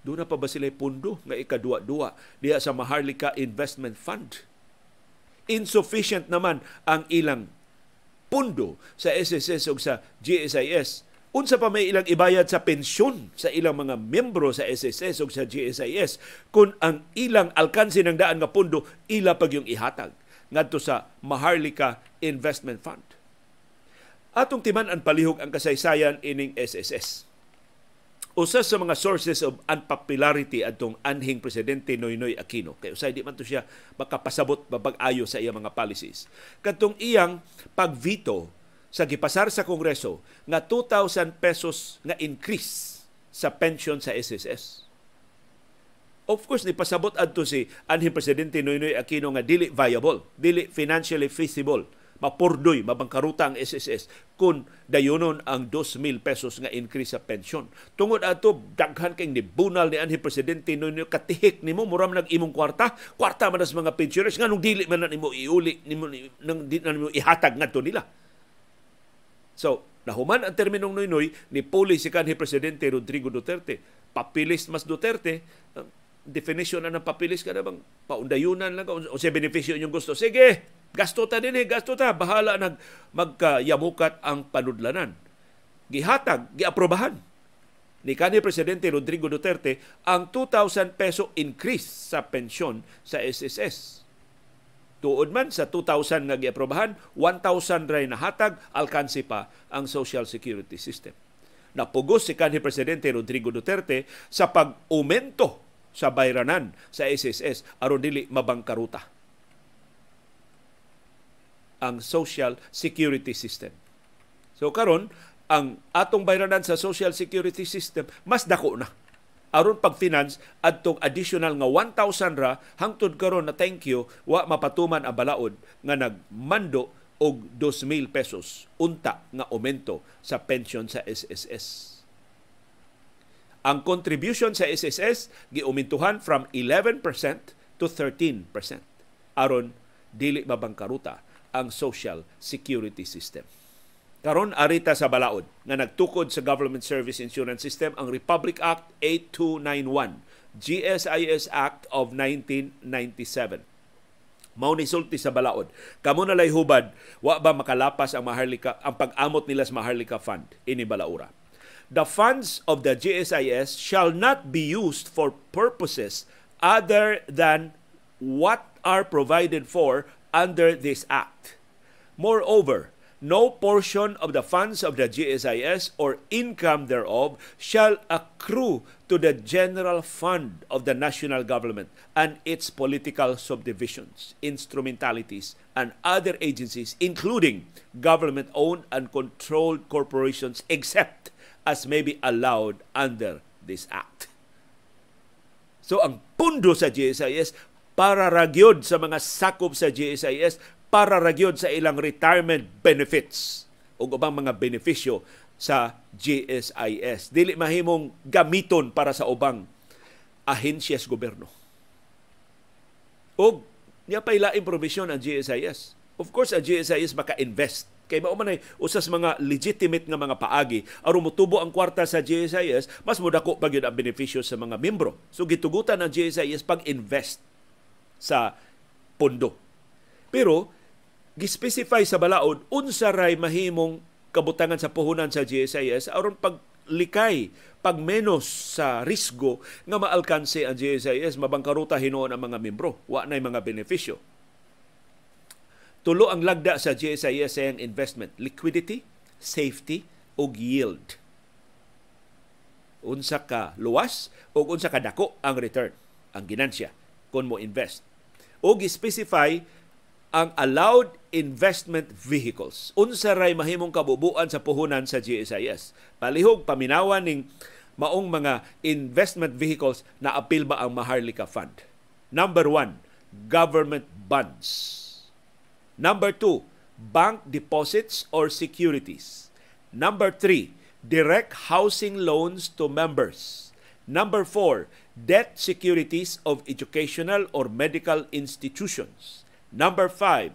Doon 0.07 0.19
na 0.23 0.25
pa 0.25 0.41
ba 0.41 0.49
sila 0.49 0.73
pundo 0.73 1.21
nga 1.29 1.37
ikadua-dua 1.37 2.17
diya 2.41 2.57
sa 2.57 2.73
Maharlika 2.73 3.37
Investment 3.37 4.01
Fund? 4.01 4.47
Insufficient 5.45 6.33
naman 6.33 6.65
ang 6.89 7.05
ilang 7.13 7.53
pundo 8.33 8.81
sa 8.97 9.13
SSS 9.15 9.71
o 9.71 9.77
sa 9.79 10.03
GSIS 10.25 11.06
unsa 11.37 11.61
pa 11.61 11.69
may 11.69 11.93
ilang 11.93 12.09
ibayad 12.09 12.49
sa 12.49 12.65
pensyon 12.65 13.29
sa 13.37 13.53
ilang 13.53 13.77
mga 13.77 14.01
membro 14.01 14.49
sa 14.57 14.65
SSS 14.65 15.21
o 15.21 15.29
sa 15.29 15.45
GSIS 15.45 16.17
kung 16.49 16.73
ang 16.81 17.05
ilang 17.13 17.53
alkansi 17.53 18.01
ng 18.01 18.17
daan 18.17 18.41
nga 18.41 18.49
pundo 18.49 18.89
ila 19.13 19.37
pag 19.37 19.53
yung 19.53 19.69
ihatag 19.69 20.17
ngadto 20.49 20.81
sa 20.81 21.13
Maharlika 21.21 22.01
Investment 22.25 22.81
Fund. 22.81 23.05
Atong 24.33 24.65
timan 24.65 24.89
ang 24.89 25.05
palihog 25.05 25.37
ang 25.37 25.53
kasaysayan 25.53 26.25
ining 26.25 26.57
SSS. 26.57 27.29
Usa 28.37 28.61
sa 28.61 28.77
mga 28.77 28.93
sources 28.97 29.41
of 29.41 29.61
unpopularity 29.65 30.61
atong 30.61 30.97
anhing 31.01 31.41
presidente 31.41 31.97
Noynoy 31.97 32.37
Aquino 32.37 32.77
kay 32.81 32.93
usay 32.93 33.13
di 33.13 33.25
man 33.25 33.33
to 33.33 33.45
siya 33.45 33.65
makapasabot 33.97 34.69
babag-ayo 34.69 35.25
sa 35.25 35.41
iyang 35.41 35.57
mga 35.57 35.73
policies. 35.73 36.29
Kadtong 36.61 36.97
iyang 37.01 37.41
pagveto 37.73 38.53
sa 38.97 39.05
gipasar 39.05 39.53
sa 39.53 39.69
Kongreso 39.69 40.25
nga 40.49 40.65
2,000 40.65 41.37
pesos 41.37 42.01
nga 42.01 42.17
increase 42.17 43.05
sa 43.29 43.53
pension 43.53 44.01
sa 44.01 44.17
SSS. 44.17 44.89
Of 46.25 46.49
course, 46.49 46.65
ni 46.65 46.73
pasabot 46.73 47.13
adto 47.21 47.45
si 47.45 47.69
anhi 47.93 48.09
Presidente 48.09 48.65
Noynoy 48.65 48.97
Aquino 48.97 49.29
nga 49.37 49.45
dili 49.45 49.69
viable, 49.69 50.25
dili 50.41 50.65
financially 50.73 51.29
feasible, 51.29 51.85
mapurdoy, 52.25 52.81
mabangkaruta 52.81 53.53
ang 53.53 53.57
SSS 53.61 54.09
kung 54.41 54.65
dayunon 54.89 55.45
ang 55.45 55.69
2,000 55.69 56.25
pesos 56.25 56.57
nga 56.65 56.73
increase 56.73 57.13
sa 57.13 57.21
pension. 57.21 57.69
Tungod 58.01 58.25
ato, 58.25 58.65
daghan 58.81 59.13
kay 59.13 59.29
ni 59.29 59.45
bunal 59.45 59.93
ni 59.93 60.01
anhi 60.01 60.17
Presidente 60.17 60.73
Noynoy 60.73 61.05
katihik 61.05 61.61
nimo 61.61 61.85
muram 61.85 62.17
nag 62.17 62.33
imong 62.33 62.57
kwarta, 62.57 62.97
kwarta 63.21 63.53
man 63.53 63.61
mga 63.61 63.93
pensioners 63.93 64.41
nganong 64.41 64.65
dili 64.65 64.89
man 64.89 65.05
na 65.05 65.13
nimo 65.13 65.37
iuli 65.37 65.85
nimo 65.85 66.09
nang 66.41 66.65
di 66.65 66.81
na 66.81 66.97
nimo 66.97 67.13
ihatag 67.13 67.61
ngadto 67.61 67.85
nila 67.85 68.25
So, 69.57 69.89
nahuman 70.05 70.45
ang 70.45 70.55
terminong 70.55 70.93
noy-noy 70.93 71.33
ni 71.51 71.61
Puli 71.65 71.97
si 71.97 72.13
kanhi 72.13 72.37
Presidente 72.37 72.87
Rodrigo 72.93 73.33
Duterte. 73.33 73.81
Papilis 74.13 74.69
mas 74.69 74.85
Duterte, 74.85 75.43
ang 75.73 75.89
definition 76.23 76.85
na 76.85 76.93
ng 76.93 77.03
papilis 77.03 77.41
ka 77.41 77.57
na 77.57 77.65
bang 77.65 77.81
paundayunan 78.07 78.71
lang 78.77 78.87
o 78.87 79.17
sa 79.17 79.33
benepisyo 79.33 79.75
inyong 79.81 79.95
gusto. 79.95 80.13
Sige, 80.13 80.63
gasto 80.93 81.25
ta 81.27 81.41
din 81.41 81.57
eh, 81.57 81.65
gasto 81.65 81.97
ta. 81.97 82.13
Bahala 82.13 82.61
nag 82.61 82.77
magkayamukat 83.17 84.21
ang 84.21 84.47
panudlanan. 84.53 85.17
Gihatag, 85.89 86.53
giaprobahan 86.55 87.17
ni 88.07 88.15
kanhi 88.15 88.39
Presidente 88.39 88.87
Rodrigo 88.87 89.27
Duterte 89.27 89.83
ang 90.07 90.31
2,000 90.31 90.95
peso 90.95 91.35
increase 91.35 92.15
sa 92.15 92.23
pensyon 92.23 92.87
sa 93.03 93.19
SSS 93.19 94.06
Tuod 95.07 95.31
man 95.31 95.55
sa 95.55 95.71
2,000 95.71 96.27
nga 96.27 96.35
giaprobahan, 96.35 96.99
1,000 97.15 97.87
ray 97.87 98.11
nahatag, 98.11 98.59
alkansi 98.75 99.23
pa 99.23 99.47
ang 99.71 99.87
Social 99.87 100.27
Security 100.27 100.75
System. 100.75 101.15
Napugos 101.79 102.27
si 102.27 102.35
kanhi 102.35 102.59
Presidente 102.59 103.07
Rodrigo 103.15 103.55
Duterte 103.55 104.03
sa 104.27 104.51
pag-umento 104.51 105.63
sa 105.95 106.11
bayranan 106.11 106.75
sa 106.91 107.07
SSS 107.07 107.63
aron 107.79 108.03
dili 108.03 108.27
mabangkaruta 108.27 109.07
ang 111.79 112.03
Social 112.03 112.59
Security 112.75 113.31
System. 113.31 113.71
So 114.59 114.75
karon 114.75 115.07
ang 115.47 115.79
atong 115.95 116.27
bayranan 116.27 116.67
sa 116.67 116.75
Social 116.75 117.15
Security 117.15 117.63
System 117.63 118.11
mas 118.27 118.43
dako 118.43 118.75
na 118.75 118.91
aron 119.57 119.81
pag-finance 119.81 120.37
adtong 120.61 121.01
additional 121.01 121.57
nga 121.57 121.65
1,000 121.65 122.37
ra 122.37 122.61
hangtod 122.77 123.17
karon 123.17 123.49
na 123.49 123.57
thank 123.57 123.89
you 123.89 124.05
wa 124.29 124.45
mapatuman 124.45 125.09
ang 125.09 125.17
balaod 125.17 125.57
nga 125.81 125.97
nagmando 125.97 126.93
og 127.17 127.49
2,000 127.57 128.13
pesos 128.13 128.69
unta 128.77 129.25
nga 129.33 129.49
aumento 129.49 130.05
sa 130.21 130.45
pension 130.45 130.85
sa 130.85 131.01
SSS. 131.09 131.97
Ang 133.65 133.83
contribution 133.83 134.53
sa 134.53 134.69
SSS 134.69 135.33
giumintuhan 135.49 136.21
from 136.21 136.45
11% 136.53 137.01
to 137.81 137.89
13% 137.89 138.45
aron 139.35 139.73
dili 140.13 140.45
mabangkaruta 140.45 141.25
ang 141.57 141.73
social 141.73 142.23
security 142.37 143.09
system. 143.09 143.49
Karon 144.27 144.51
arita 144.59 144.91
sa 144.99 145.07
balaod 145.07 145.47
nga 145.63 145.79
nagtukod 145.79 146.35
sa 146.35 146.43
Government 146.43 146.83
Service 146.83 147.23
Insurance 147.23 147.63
System 147.63 147.95
ang 147.95 148.11
Republic 148.11 148.59
Act 148.59 148.91
8291, 148.99 150.19
GSIS 150.59 151.47
Act 151.55 151.87
of 151.95 152.11
1997. 152.11 153.63
Mao 154.59 154.75
ni 154.75 154.83
sulti 154.83 155.15
sa 155.15 155.31
balaod. 155.31 155.71
Kamo 156.03 156.27
na 156.27 156.35
lay 156.35 156.51
hubad, 156.51 156.91
wa 157.23 157.39
ba 157.39 157.55
makalapas 157.55 158.19
ang 158.19 158.27
Maharlika 158.27 158.83
ang 158.83 158.99
pag-amot 158.99 159.47
nila 159.47 159.63
sa 159.63 159.79
Maharlika 159.79 160.19
Fund 160.19 160.59
ini 160.67 160.83
balaura. 160.83 161.31
The 161.87 162.03
funds 162.03 162.67
of 162.67 162.83
the 162.83 162.99
GSIS 162.99 163.79
shall 163.79 164.11
not 164.11 164.51
be 164.51 164.67
used 164.67 165.07
for 165.07 165.39
purposes 165.55 166.27
other 166.59 167.23
than 167.31 167.79
what 168.19 168.67
are 168.83 169.07
provided 169.07 169.71
for 169.71 170.03
under 170.35 170.75
this 170.75 171.07
act. 171.07 171.55
Moreover, 172.19 172.91
no 173.21 173.51
portion 173.51 174.17
of 174.17 174.33
the 174.33 174.43
funds 174.43 174.85
of 174.85 174.97
the 174.97 175.09
GSIS 175.09 175.91
or 175.97 176.19
income 176.31 176.87
thereof 176.87 177.37
shall 177.57 177.97
accrue 178.11 178.83
to 179.09 179.17
the 179.17 179.33
general 179.33 180.03
fund 180.03 180.65
of 180.71 180.85
the 180.85 180.95
national 180.95 181.45
government 181.45 181.89
and 182.15 182.39
its 182.45 182.69
political 182.69 183.37
subdivisions, 183.37 184.35
instrumentalities, 184.43 185.57
and 185.75 185.93
other 186.05 186.37
agencies, 186.41 186.97
including 187.01 187.67
government 188.01 188.51
owned 188.55 188.85
and 188.93 189.13
controlled 189.13 189.89
corporations, 189.89 190.63
except 190.69 191.31
as 191.67 191.87
may 191.87 192.03
be 192.03 192.19
allowed 192.23 192.77
under 192.95 193.41
this 193.65 193.89
act. 193.91 194.29
So 195.81 196.03
ang 196.03 196.21
pundo 196.35 196.75
sa 196.75 196.91
GSIS 196.91 197.55
para 197.97 198.29
ragyod 198.29 198.85
sa 198.85 199.01
mga 199.01 199.17
sakop 199.19 199.73
sa 199.73 199.89
GSIS 199.89 200.61
para 200.93 201.19
ragyod 201.19 201.57
sa 201.57 201.73
ilang 201.73 201.97
retirement 201.97 202.69
benefits 202.85 203.65
o 203.97 204.05
ubang 204.05 204.37
mga 204.37 204.53
benepisyo 204.61 205.25
sa 205.57 205.97
GSIS. 206.13 207.33
Dili 207.33 207.57
mahimong 207.57 208.13
gamiton 208.29 208.93
para 208.93 209.17
sa 209.17 209.25
ubang 209.25 209.65
ahensyas 210.45 211.09
gobyerno. 211.09 211.49
O 213.41 213.65
niya 214.05 214.21
pa 214.21 214.37
ilaing 214.37 214.63
provision 214.63 215.09
ang 215.09 215.19
GSIS. 215.19 215.97
Of 216.21 216.31
course, 216.31 216.53
ang 216.53 216.63
GSIS 216.63 217.17
maka-invest 217.17 217.89
kay 218.07 218.23
mao 218.23 218.39
man 218.39 218.55
ay 218.55 218.63
usas 218.79 219.11
mga 219.11 219.35
legitimate 219.43 220.07
nga 220.07 220.15
mga 220.15 220.39
paagi 220.39 220.87
aron 221.03 221.27
motubo 221.27 221.59
ang 221.59 221.75
kwarta 221.75 222.07
sa 222.07 222.23
GSIS 222.23 222.87
mas 223.03 223.19
modako 223.19 223.59
pa 223.59 223.67
gyud 223.67 223.83
ang 223.83 223.99
benepisyo 223.99 224.47
sa 224.47 224.55
mga 224.55 224.79
membro 224.79 225.19
so 225.35 225.43
gitugutan 225.43 225.99
ang 225.99 226.07
GSIS 226.15 226.63
pag-invest 226.63 227.43
sa 228.17 228.57
pondo 229.21 229.57
pero 230.33 230.69
gispecify 231.37 232.05
sa 232.05 232.17
balaod 232.17 232.65
unsa 232.73 233.13
ray 233.13 233.37
mahimong 233.37 234.01
kabutangan 234.37 234.77
sa 234.77 234.93
puhunan 234.93 235.33
sa 235.33 235.49
GSIS 235.49 236.13
aron 236.13 236.37
paglikay 236.37 237.49
pagmenos 237.81 238.45
sa 238.77 239.07
risgo 239.07 239.65
nga 239.89 239.97
maalkanse 239.97 240.69
ang 240.69 240.75
GSIS 240.75 241.41
mabangkaruta 241.41 242.03
hinuon 242.03 242.35
ang 242.35 242.43
mga 242.43 242.59
membro. 242.59 242.99
Wa 243.07 243.25
nay 243.31 243.39
mga 243.39 243.63
benepisyo. 243.63 244.19
Tulo 246.03 246.29
ang 246.29 246.43
lagda 246.43 246.83
sa 246.83 246.99
GSIS 246.99 247.57
ang 247.63 247.79
investment 247.79 248.35
liquidity 248.43 249.07
safety 249.39 250.03
ug 250.35 250.59
yield. 250.59 251.15
Unsa 253.07 253.47
ka 253.47 253.79
luwas 253.79 254.35
o 254.51 254.67
unsa 254.67 254.91
ka 254.91 254.99
dako 254.99 255.39
ang 255.47 255.57
return 255.57 255.95
ang 256.35 256.45
ginansya 256.45 256.91
kung 257.37 257.53
mo 257.53 257.61
invest 257.61 258.01
o 258.65 258.73
gi-specify 258.75 259.61
ang 260.35 260.53
allowed 260.59 261.17
investment 261.33 262.11
vehicles. 262.13 262.91
Unsa 262.99 263.37
ray 263.37 263.55
mahimong 263.55 263.93
kabubuan 263.93 264.49
sa 264.49 264.61
puhunan 264.61 265.05
sa 265.07 265.21
GSIS. 265.21 265.95
Palihog 266.21 266.67
paminawan 266.67 267.25
ning 267.25 267.41
maong 267.97 268.29
mga 268.29 268.67
investment 268.85 269.57
vehicles 269.57 270.05
na 270.21 270.37
apil 270.37 270.67
ba 270.67 270.83
ang 270.83 270.93
Maharlika 270.93 271.49
Fund. 271.49 271.85
Number 272.29 272.69
one, 272.69 273.01
government 273.49 274.05
bonds. 274.29 274.69
Number 275.97 276.35
two, 276.35 276.67
bank 276.99 277.47
deposits 277.49 278.29
or 278.35 278.53
securities. 278.53 279.49
Number 279.95 280.29
three, 280.29 280.77
direct 281.01 281.73
housing 281.73 282.19
loans 282.19 282.69
to 282.77 282.91
members. 282.91 283.71
Number 284.05 284.45
four, 284.45 284.91
debt 285.17 285.57
securities 285.57 286.39
of 286.45 286.61
educational 286.69 287.49
or 287.57 287.73
medical 287.73 288.29
institutions. 288.31 289.49
Number 289.73 290.13
five, 290.13 290.53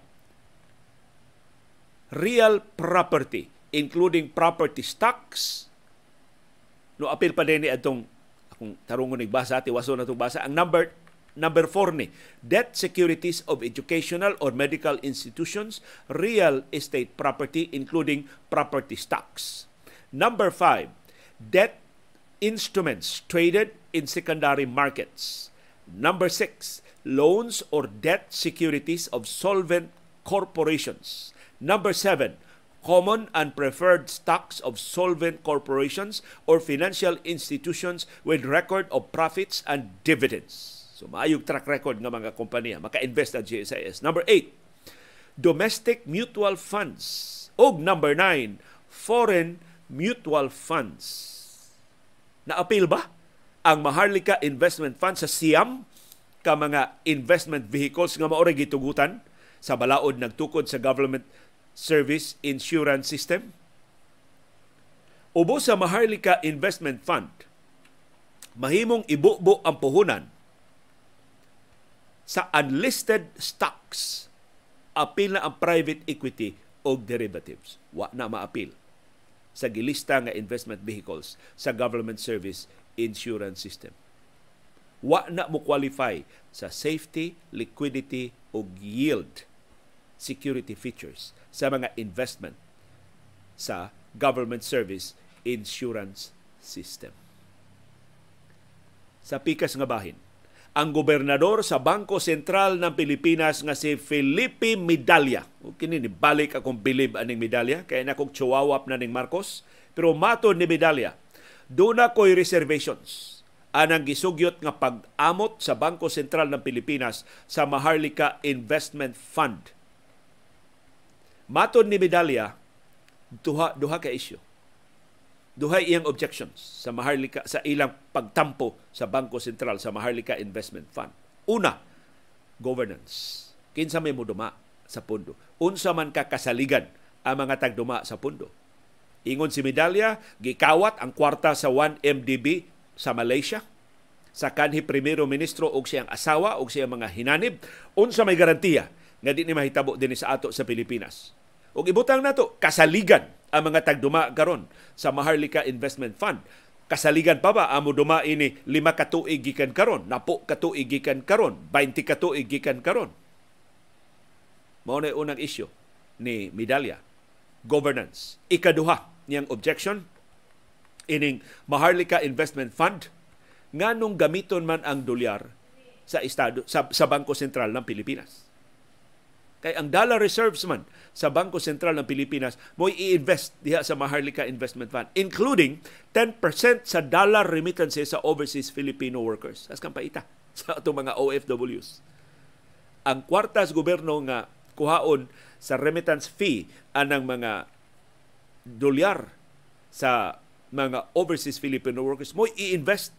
real 2.14 2.62
property, 2.78 3.50
including 3.74 4.30
property 4.32 4.86
stocks. 4.86 5.68
No 7.02 7.10
apil 7.10 7.34
pa 7.34 7.42
din 7.42 7.66
ni 7.66 7.70
atong 7.74 8.06
akong 8.54 8.78
tarungon 8.86 9.18
nagbasa 9.18 9.58
ati 9.60 9.74
waso 9.74 9.98
na 9.98 10.06
basa 10.06 10.46
ang 10.46 10.54
number 10.54 10.94
number 11.34 11.66
4 11.66 11.96
ni 11.96 12.12
debt 12.44 12.76
securities 12.76 13.42
of 13.50 13.64
educational 13.66 14.36
or 14.44 14.52
medical 14.54 15.00
institutions 15.02 15.80
real 16.12 16.62
estate 16.76 17.16
property 17.18 17.72
including 17.74 18.28
property 18.52 19.00
stocks 19.00 19.72
Number 20.12 20.52
five, 20.52 20.92
debt 21.40 21.80
instruments 22.44 23.24
traded 23.32 23.72
in 23.94 24.08
secondary 24.08 24.66
markets. 24.66 25.50
Number 25.88 26.30
six, 26.30 26.82
loans 27.04 27.64
or 27.72 27.88
debt 27.88 28.32
securities 28.32 29.08
of 29.08 29.28
solvent 29.28 29.92
corporations. 30.24 31.34
Number 31.60 31.94
seven, 31.94 32.38
common 32.82 33.30
and 33.34 33.56
preferred 33.56 34.10
stocks 34.10 34.60
of 34.62 34.80
solvent 34.80 35.44
corporations 35.44 36.22
or 36.46 36.60
financial 36.60 37.18
institutions 37.24 38.06
with 38.24 38.46
record 38.46 38.88
of 38.90 39.12
profits 39.12 39.64
and 39.68 39.94
dividends. 40.04 40.90
So 40.98 41.10
maayog 41.10 41.46
track 41.46 41.66
record 41.66 42.02
ng 42.02 42.10
mga 42.10 42.38
kompanya 42.38 42.82
maka-invest 42.82 43.34
ang 43.38 43.46
GSIS. 43.46 44.06
Number 44.06 44.22
eight, 44.30 44.54
domestic 45.38 46.06
mutual 46.06 46.58
funds. 46.58 47.50
Og 47.58 47.82
number 47.82 48.14
nine, 48.14 48.62
foreign 48.90 49.62
mutual 49.90 50.50
funds. 50.50 51.06
Na-appeal 52.46 52.90
ba 52.90 53.10
ang 53.62 53.86
Maharlika 53.86 54.42
Investment 54.42 54.98
Fund 54.98 55.22
sa 55.22 55.30
Siam 55.30 55.86
ka 56.42 56.58
mga 56.58 56.98
investment 57.06 57.70
vehicles 57.70 58.18
nga 58.18 58.26
maoray 58.26 58.58
gitugutan 58.58 59.22
sa 59.62 59.78
balaod 59.78 60.18
nagtukod 60.18 60.66
sa 60.66 60.82
government 60.82 61.26
service 61.78 62.42
insurance 62.42 63.06
system? 63.06 63.54
Ubo 65.32 65.62
sa 65.62 65.78
Maharlika 65.78 66.42
Investment 66.44 67.06
Fund, 67.06 67.32
mahimong 68.58 69.06
ibubo 69.08 69.64
ang 69.64 69.80
puhunan 69.80 70.28
sa 72.28 72.52
unlisted 72.52 73.32
stocks. 73.38 74.28
Apil 74.92 75.40
na 75.40 75.48
ang 75.48 75.56
private 75.56 76.04
equity 76.04 76.60
o 76.84 77.00
derivatives. 77.00 77.80
Wa 77.96 78.12
na 78.12 78.28
maapil 78.28 78.76
sa 79.52 79.68
gilista 79.72 80.20
nga 80.20 80.36
investment 80.36 80.84
vehicles 80.84 81.36
sa 81.60 81.76
government 81.76 82.20
service 82.20 82.68
insurance 83.04 83.62
system. 83.62 83.94
Wa 85.02 85.26
na 85.34 85.50
mo 85.50 85.62
qualify 85.62 86.22
sa 86.54 86.70
safety, 86.70 87.34
liquidity 87.50 88.34
o 88.54 88.68
yield 88.78 89.50
security 90.22 90.78
features 90.78 91.34
sa 91.50 91.74
mga 91.74 91.90
investment 91.98 92.54
sa 93.58 93.90
government 94.14 94.62
service 94.62 95.18
insurance 95.42 96.30
system. 96.62 97.10
Sa 99.26 99.42
pikas 99.42 99.74
nga 99.74 99.90
bahin, 99.90 100.18
ang 100.72 100.96
gobernador 100.96 101.68
sa 101.68 101.84
Bangko 101.84 102.18
Sentral 102.24 102.80
ng 102.80 102.96
Pilipinas 102.96 103.60
nga 103.60 103.76
si 103.76 104.00
Felipe 104.00 104.80
Medalla. 104.80 105.44
Kini 105.76 106.00
ni 106.00 106.08
balik 106.08 106.56
akong 106.56 106.80
bilib 106.80 107.20
aning 107.20 107.36
medalya 107.36 107.84
kaya 107.84 108.08
na 108.08 108.16
kong 108.16 108.32
chihuahua 108.32 108.88
na 108.88 108.96
ning 108.96 109.12
Marcos. 109.12 109.68
Pero 109.92 110.16
mato 110.16 110.48
ni 110.56 110.64
Medalla, 110.64 111.20
doon 111.72 112.04
na 112.04 112.12
ko'y 112.12 112.36
reservations 112.36 113.40
anang 113.72 114.04
gisugyot 114.04 114.60
nga 114.60 114.76
pag-amot 114.76 115.64
sa 115.64 115.80
Bangko 115.80 116.12
Sentral 116.12 116.52
ng 116.52 116.60
Pilipinas 116.60 117.24
sa 117.48 117.64
Maharlika 117.64 118.44
Investment 118.44 119.16
Fund 119.16 119.72
Maton 121.52 121.92
ni 121.92 122.00
Medalya, 122.00 122.56
duha, 123.44 123.76
duha 123.76 124.00
ka 124.00 124.08
isyo. 124.08 124.40
Duha 125.52 125.84
iyang 125.84 126.08
objections 126.08 126.56
sa 126.56 126.96
Maharlika 126.96 127.44
sa 127.44 127.60
ilang 127.68 127.92
pagtampo 128.16 128.80
sa 128.96 129.04
Bangko 129.04 129.36
Sentral 129.36 129.76
sa 129.84 129.92
Maharlika 129.92 130.40
Investment 130.40 130.88
Fund. 130.96 131.12
Una, 131.52 131.84
governance. 132.56 133.52
Kinsa 133.76 134.00
may 134.00 134.16
muduma 134.16 134.56
sa 134.88 135.04
pundo. 135.04 135.36
Unsa 135.60 135.92
man 135.92 136.16
ka 136.16 136.32
kasaligan 136.32 136.88
ang 137.28 137.36
mga 137.44 137.60
tagduma 137.60 138.08
sa 138.08 138.16
pundo. 138.16 138.48
Ingon 139.22 139.54
si 139.54 139.62
Medalya, 139.62 140.18
gikawat 140.42 140.98
ang 140.98 141.14
kwarta 141.14 141.54
sa 141.54 141.70
1MDB 141.70 142.66
sa 142.98 143.14
Malaysia 143.14 143.62
sa 144.32 144.56
kanhi 144.56 144.80
primero 144.80 145.28
ministro 145.28 145.68
og 145.68 145.86
siyang 145.86 146.08
asawa 146.08 146.56
og 146.58 146.72
siyang 146.72 146.96
mga 146.96 147.12
hinanib 147.12 147.60
unsa 148.00 148.24
may 148.24 148.40
garantiya 148.40 148.88
nga 149.20 149.32
di 149.36 149.44
ni 149.44 149.52
mahitabo 149.52 150.00
dinhi 150.00 150.16
sa 150.16 150.40
ato 150.40 150.56
sa 150.56 150.64
Pilipinas 150.64 151.36
Ug 151.72 151.88
ibutang 151.88 152.20
nato 152.20 152.60
kasaligan 152.60 153.32
ang 153.52 153.72
mga 153.72 153.88
tagduma 153.88 154.28
karon 154.36 154.68
sa 154.96 155.16
Maharlika 155.16 155.64
Investment 155.64 156.20
Fund. 156.20 156.44
Kasaligan 156.92 157.40
pa 157.40 157.56
ba 157.56 157.72
amo 157.72 157.96
duma 157.96 158.20
ini 158.28 158.60
lima 158.68 158.92
ka 158.92 159.08
tuig 159.08 159.40
gikan 159.40 159.72
karon, 159.72 160.12
napo 160.12 160.44
ka 160.44 160.60
tuig 160.60 160.92
gikan 160.92 161.24
karon, 161.24 161.72
20 161.72 162.04
ka 162.04 162.20
tuig 162.20 162.52
gikan 162.52 162.84
karon. 162.84 163.16
Mao 164.84 165.00
na 165.00 165.16
unang 165.16 165.40
isyu 165.40 165.72
ni 166.20 166.52
Medalya. 166.52 167.00
Governance. 167.66 168.42
Ikaduha 168.50 169.10
niyang 169.30 169.48
objection 169.54 170.10
ining 171.10 171.44
Maharlika 171.66 172.22
Investment 172.22 172.72
Fund 172.74 173.12
nganong 173.72 174.20
gamiton 174.20 174.68
man 174.68 174.84
ang 174.84 175.08
dolyar 175.08 175.52
sa 176.04 176.20
estado 176.20 176.64
sa, 176.68 176.92
sa 176.92 177.08
Bangko 177.08 177.32
Sentral 177.32 177.72
ng 177.72 177.86
Pilipinas. 177.88 178.52
Kay 179.62 179.78
ang 179.78 179.94
dollar 179.94 180.18
reserves 180.18 180.66
man 180.66 180.90
sa 181.14 181.30
Bangko 181.30 181.62
Sentral 181.62 181.94
ng 181.94 182.10
Pilipinas 182.10 182.58
mo 182.82 182.90
i-invest 182.90 183.54
diha 183.62 183.86
sa 183.86 183.94
Maharlika 183.94 184.50
Investment 184.50 184.90
Fund 184.90 185.14
including 185.14 185.86
10% 186.18 186.42
sa 186.90 187.00
dollar 187.06 187.46
remittances 187.46 188.18
sa 188.18 188.20
overseas 188.26 188.74
Filipino 188.74 189.22
workers. 189.22 189.70
As 189.70 189.78
kang 189.78 189.94
paita 189.94 190.26
sa 190.58 190.82
atong 190.82 191.06
mga 191.06 191.14
OFWs. 191.16 192.02
Ang 193.06 193.26
kwartas 193.30 193.70
gobyerno 193.74 194.18
nga 194.26 194.50
kuhaon 194.82 195.30
sa 195.62 195.78
remittance 195.78 196.26
fee 196.26 196.66
anang 196.98 197.30
mga 197.30 197.70
dolyar 198.66 199.30
sa 199.94 200.42
mga 200.74 201.14
overseas 201.14 201.62
Filipino 201.62 202.02
workers 202.02 202.34
mo 202.34 202.50
i-invest 202.58 203.14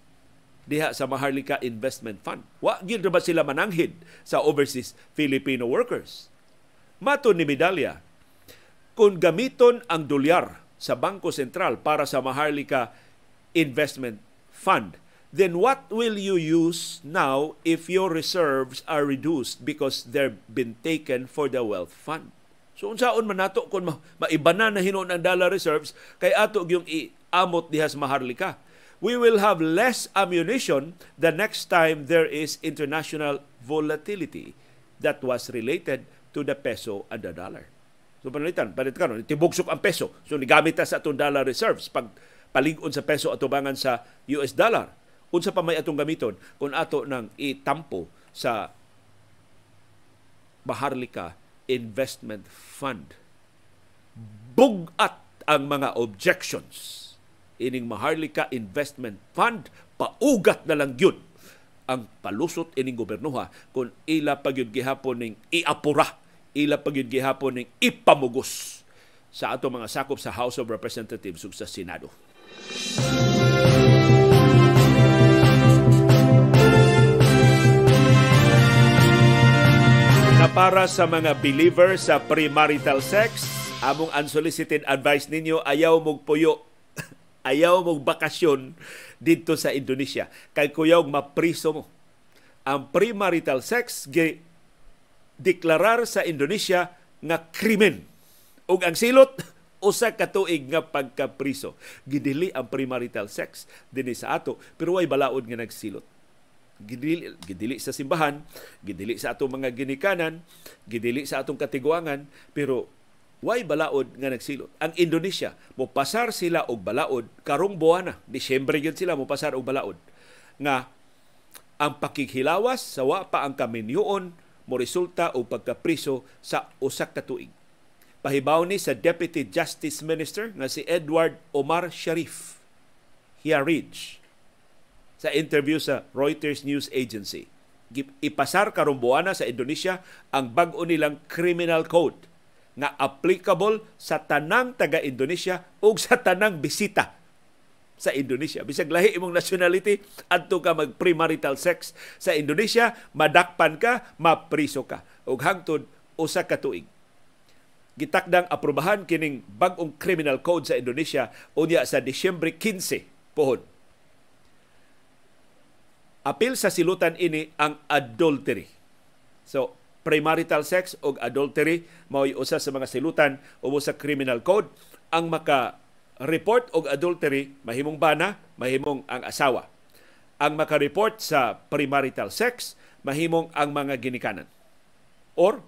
diha 0.66 0.90
sa 0.94 1.07
Maharlika 1.07 1.59
Investment 1.62 2.22
Fund. 2.22 2.42
Wa 2.62 2.83
gyud 2.83 3.03
ba 3.11 3.22
sila 3.22 3.46
mananghid 3.46 3.94
sa 4.27 4.42
overseas 4.42 4.94
Filipino 5.14 5.66
workers? 5.66 6.31
Mato 7.03 7.35
ni 7.35 7.42
Medalya, 7.42 7.98
kung 8.94 9.18
gamiton 9.18 9.83
ang 9.90 10.07
dolyar 10.07 10.62
sa 10.79 10.94
Bangko 10.94 11.35
Sentral 11.35 11.83
para 11.83 12.07
sa 12.07 12.22
Maharlika 12.22 12.94
Investment 13.59 14.22
Fund, 14.55 15.02
then 15.33 15.57
what 15.57 15.88
will 15.88 16.21
you 16.21 16.37
use 16.37 17.01
now 17.01 17.57
if 17.64 17.88
your 17.88 18.12
reserves 18.12 18.85
are 18.85 19.09
reduced 19.09 19.64
because 19.64 20.05
they've 20.05 20.37
been 20.53 20.77
taken 20.85 21.25
for 21.25 21.49
the 21.49 21.64
wealth 21.64 21.97
fund? 21.97 22.37
So 22.77 22.92
unsaon 22.92 23.25
man 23.25 23.40
nato 23.40 23.64
kung 23.73 23.88
ma- 23.88 24.03
maibana 24.21 24.68
na 24.68 24.85
hinon 24.85 25.09
ang 25.09 25.25
dollar 25.25 25.49
reserves 25.49 25.97
kay 26.21 26.37
ato 26.37 26.68
yung 26.68 26.85
iamot 26.85 27.73
diha 27.73 27.88
sa 27.88 27.97
Maharlika. 27.97 28.61
We 29.03 29.18
will 29.18 29.42
have 29.42 29.59
less 29.59 30.07
ammunition 30.14 30.95
the 31.18 31.35
next 31.35 31.66
time 31.66 32.07
there 32.07 32.29
is 32.29 32.62
international 32.62 33.42
volatility 33.64 34.55
that 35.03 35.18
was 35.27 35.51
related 35.51 36.07
to 36.31 36.47
the 36.47 36.55
peso 36.55 37.09
and 37.11 37.25
the 37.25 37.35
dollar. 37.35 37.66
So 38.23 38.31
panalitan, 38.31 38.71
palit 38.79 38.95
ka, 38.95 39.11
no? 39.11 39.18
tibugsok 39.18 39.66
ang 39.66 39.83
peso. 39.83 40.14
So 40.23 40.38
nigamit 40.38 40.79
ta 40.79 40.87
sa 40.87 41.03
atong 41.03 41.18
dollar 41.18 41.42
reserves 41.42 41.90
pag 41.90 42.07
paligon 42.55 42.95
sa 42.95 43.03
peso 43.03 43.35
atubangan 43.35 43.75
sa 43.75 44.07
US 44.38 44.55
dollar. 44.55 44.95
Unsa 45.33 45.51
pa 45.51 45.64
may 45.64 45.81
atong 45.81 45.97
gamiton 45.97 46.37
kung 46.61 46.77
ato 46.77 47.09
nang 47.09 47.33
itampo 47.40 48.07
sa 48.37 48.68
Maharlika 50.68 51.35
Investment 51.66 52.45
Fund. 52.47 53.16
Bugat 54.53 55.18
ang 55.49 55.66
mga 55.66 55.97
objections 55.97 57.01
ining 57.57 57.88
Maharlika 57.88 58.47
Investment 58.53 59.18
Fund 59.33 59.73
paugat 59.97 60.68
na 60.68 60.77
lang 60.77 60.99
yun 61.01 61.18
ang 61.87 62.07
palusot 62.23 62.71
ining 62.79 62.95
gobernoha 62.95 63.51
kung 63.75 63.90
ila 64.07 64.38
pagyud 64.38 64.71
gihapon 64.71 65.16
ning 65.18 65.35
iapura 65.51 66.18
ila 66.53 66.79
pagyud 66.79 67.09
gihapon 67.09 67.62
ning 67.62 67.68
ipamugos 67.81 68.85
sa 69.33 69.57
ato 69.57 69.73
mga 69.73 69.88
sakop 69.88 70.21
sa 70.21 70.35
House 70.35 70.61
of 70.61 70.68
Representatives 70.68 71.42
ug 71.49 71.57
sa 71.57 71.64
Senado. 71.64 72.12
Na 73.01 73.41
para 80.53 80.85
sa 80.85 81.09
mga 81.09 81.33
believer 81.41 81.97
sa 81.97 82.21
premarital 82.21 83.01
sex, 83.01 83.49
among 83.81 84.12
unsolicited 84.12 84.85
advice 84.85 85.25
ninyo 85.33 85.65
ayaw 85.65 85.97
mog 85.97 86.29
puyo 86.29 86.61
ayaw 87.51 87.81
mog 87.81 88.05
bakasyon 88.05 88.77
dito 89.17 89.57
sa 89.57 89.73
Indonesia 89.73 90.29
kay 90.53 90.69
kuyaw 90.69 91.01
mapriso 91.09 91.73
mo 91.73 91.83
ang 92.69 92.85
premarital 92.93 93.65
sex 93.65 94.05
gi 94.12 94.45
deklarar 95.41 96.05
sa 96.05 96.21
Indonesia 96.21 96.93
nga 97.25 97.49
krimen. 97.49 98.05
Ug 98.69 98.85
ang 98.85 98.93
silot 98.93 99.33
usa 99.88 100.12
ka 100.12 100.29
tuig 100.29 100.69
nga 100.69 100.85
pagkapriso. 100.85 101.81
Gidili 102.05 102.53
ang 102.53 102.69
premarital 102.69 103.33
sex 103.33 103.65
dinhi 103.88 104.12
sa 104.12 104.37
ato 104.37 104.61
pero 104.77 105.01
way 105.01 105.09
balaod 105.09 105.49
nga 105.49 105.57
nagsilot. 105.57 106.12
Gidili, 106.83 107.38
gidili 107.47 107.79
sa 107.79 107.95
simbahan, 107.95 108.42
gidili 108.83 109.14
sa 109.16 109.38
atong 109.38 109.55
mga 109.55 109.71
ginikanan, 109.71 110.42
gidili 110.90 111.23
sa 111.25 111.42
atong 111.42 111.59
katiguangan, 111.59 112.27
pero 112.51 112.90
Why 113.42 113.66
balaod 113.66 114.14
nga 114.23 114.31
nagsilot? 114.31 114.71
Ang 114.79 114.95
Indonesia, 114.95 115.59
mo 115.75 115.90
pasar 115.90 116.31
sila 116.31 116.62
og 116.71 116.87
balaod 116.87 117.27
karong 117.42 117.75
buwan 117.75 118.07
na. 118.07 118.14
Disyembre 118.31 118.79
gyud 118.79 118.95
sila 118.95 119.18
mo 119.18 119.27
pasar 119.27 119.59
og 119.59 119.66
balaod. 119.66 119.99
Nga 120.62 120.87
ang 121.83 121.99
pakighilawas 121.99 122.79
sa 122.79 123.03
wa 123.03 123.27
pa 123.27 123.42
ang 123.42 123.59
kaminyoon 123.59 124.31
mo 124.71 124.75
resulta 124.79 125.35
og 125.35 125.51
pagkapriso 125.51 126.23
sa 126.38 126.71
usak 126.79 127.18
ka 127.18 127.27
tuig. 127.27 127.51
Pahibaw 128.23 128.62
ni 128.62 128.79
sa 128.79 128.95
Deputy 128.95 129.42
Justice 129.42 130.07
Minister 130.07 130.55
nga 130.55 130.71
si 130.71 130.87
Edward 130.87 131.35
Omar 131.51 131.90
Sharif. 131.90 132.62
Ridge 133.42 134.22
sa 135.23 135.31
interview 135.31 135.79
sa 135.79 136.03
Reuters 136.11 136.67
News 136.67 136.91
Agency. 136.91 137.47
Ipasar 138.19 138.75
karong 138.75 138.99
buwana 138.99 139.39
sa 139.39 139.47
Indonesia 139.47 140.03
ang 140.35 140.51
bag-o 140.51 140.83
nilang 140.83 141.23
criminal 141.31 141.87
code 141.87 142.27
nga 142.75 142.99
applicable 142.99 143.87
sa 143.95 144.19
tanang 144.19 144.75
taga-Indonesia 144.75 145.63
o 145.79 145.95
sa 145.95 146.19
tanang 146.19 146.59
bisita 146.59 147.15
sa 147.95 148.11
Indonesia. 148.11 148.67
Bisag 148.67 148.91
lahi 148.91 149.15
imong 149.15 149.31
nationality, 149.31 150.03
adto 150.27 150.59
ka 150.59 150.75
mag 150.75 150.99
premarital 150.99 151.55
sex 151.55 151.95
sa 152.19 152.35
Indonesia, 152.35 152.99
madakpan 153.15 153.79
ka, 153.79 154.11
mapriso 154.19 154.83
ka. 154.83 155.07
Ug 155.23 155.39
hangtod 155.47 155.87
usa 156.19 156.43
ka 156.43 156.59
tuig. 156.59 156.89
Gitakdang 157.95 158.51
aprobahan 158.51 159.07
kining 159.07 159.47
bag-ong 159.47 159.95
criminal 160.03 160.43
code 160.43 160.67
sa 160.67 160.75
Indonesia 160.75 161.31
unya 161.55 161.87
sa 161.87 162.03
Disyembre 162.03 162.51
15 162.59 163.37
pohon. 163.39 163.72
Apil 166.23 166.55
sa 166.55 166.71
silutan 166.71 167.19
ini 167.19 167.51
ang 167.59 167.83
adultery. 167.91 168.71
So, 169.43 169.75
premarital 170.07 170.63
sex 170.63 170.95
o 171.03 171.19
adultery 171.19 171.83
mao'y 172.11 172.35
usa 172.39 172.63
sa 172.63 172.71
mga 172.71 172.87
silutan 172.87 173.43
o 173.59 173.75
sa 173.83 173.99
criminal 173.99 174.43
code. 174.43 174.71
Ang 175.11 175.35
maka 175.35 175.83
report 176.23 176.71
og 176.71 176.87
adultery 176.87 177.51
mahimong 177.67 177.99
bana 177.99 178.39
mahimong 178.55 179.03
ang 179.11 179.23
asawa. 179.27 179.67
Ang 180.39 180.59
maka-report 180.59 181.19
sa 181.19 181.59
premarital 181.71 182.31
sex 182.31 182.79
mahimong 183.03 183.51
ang 183.55 183.75
mga 183.75 183.99
ginikanan. 183.99 184.47
Or 185.35 185.63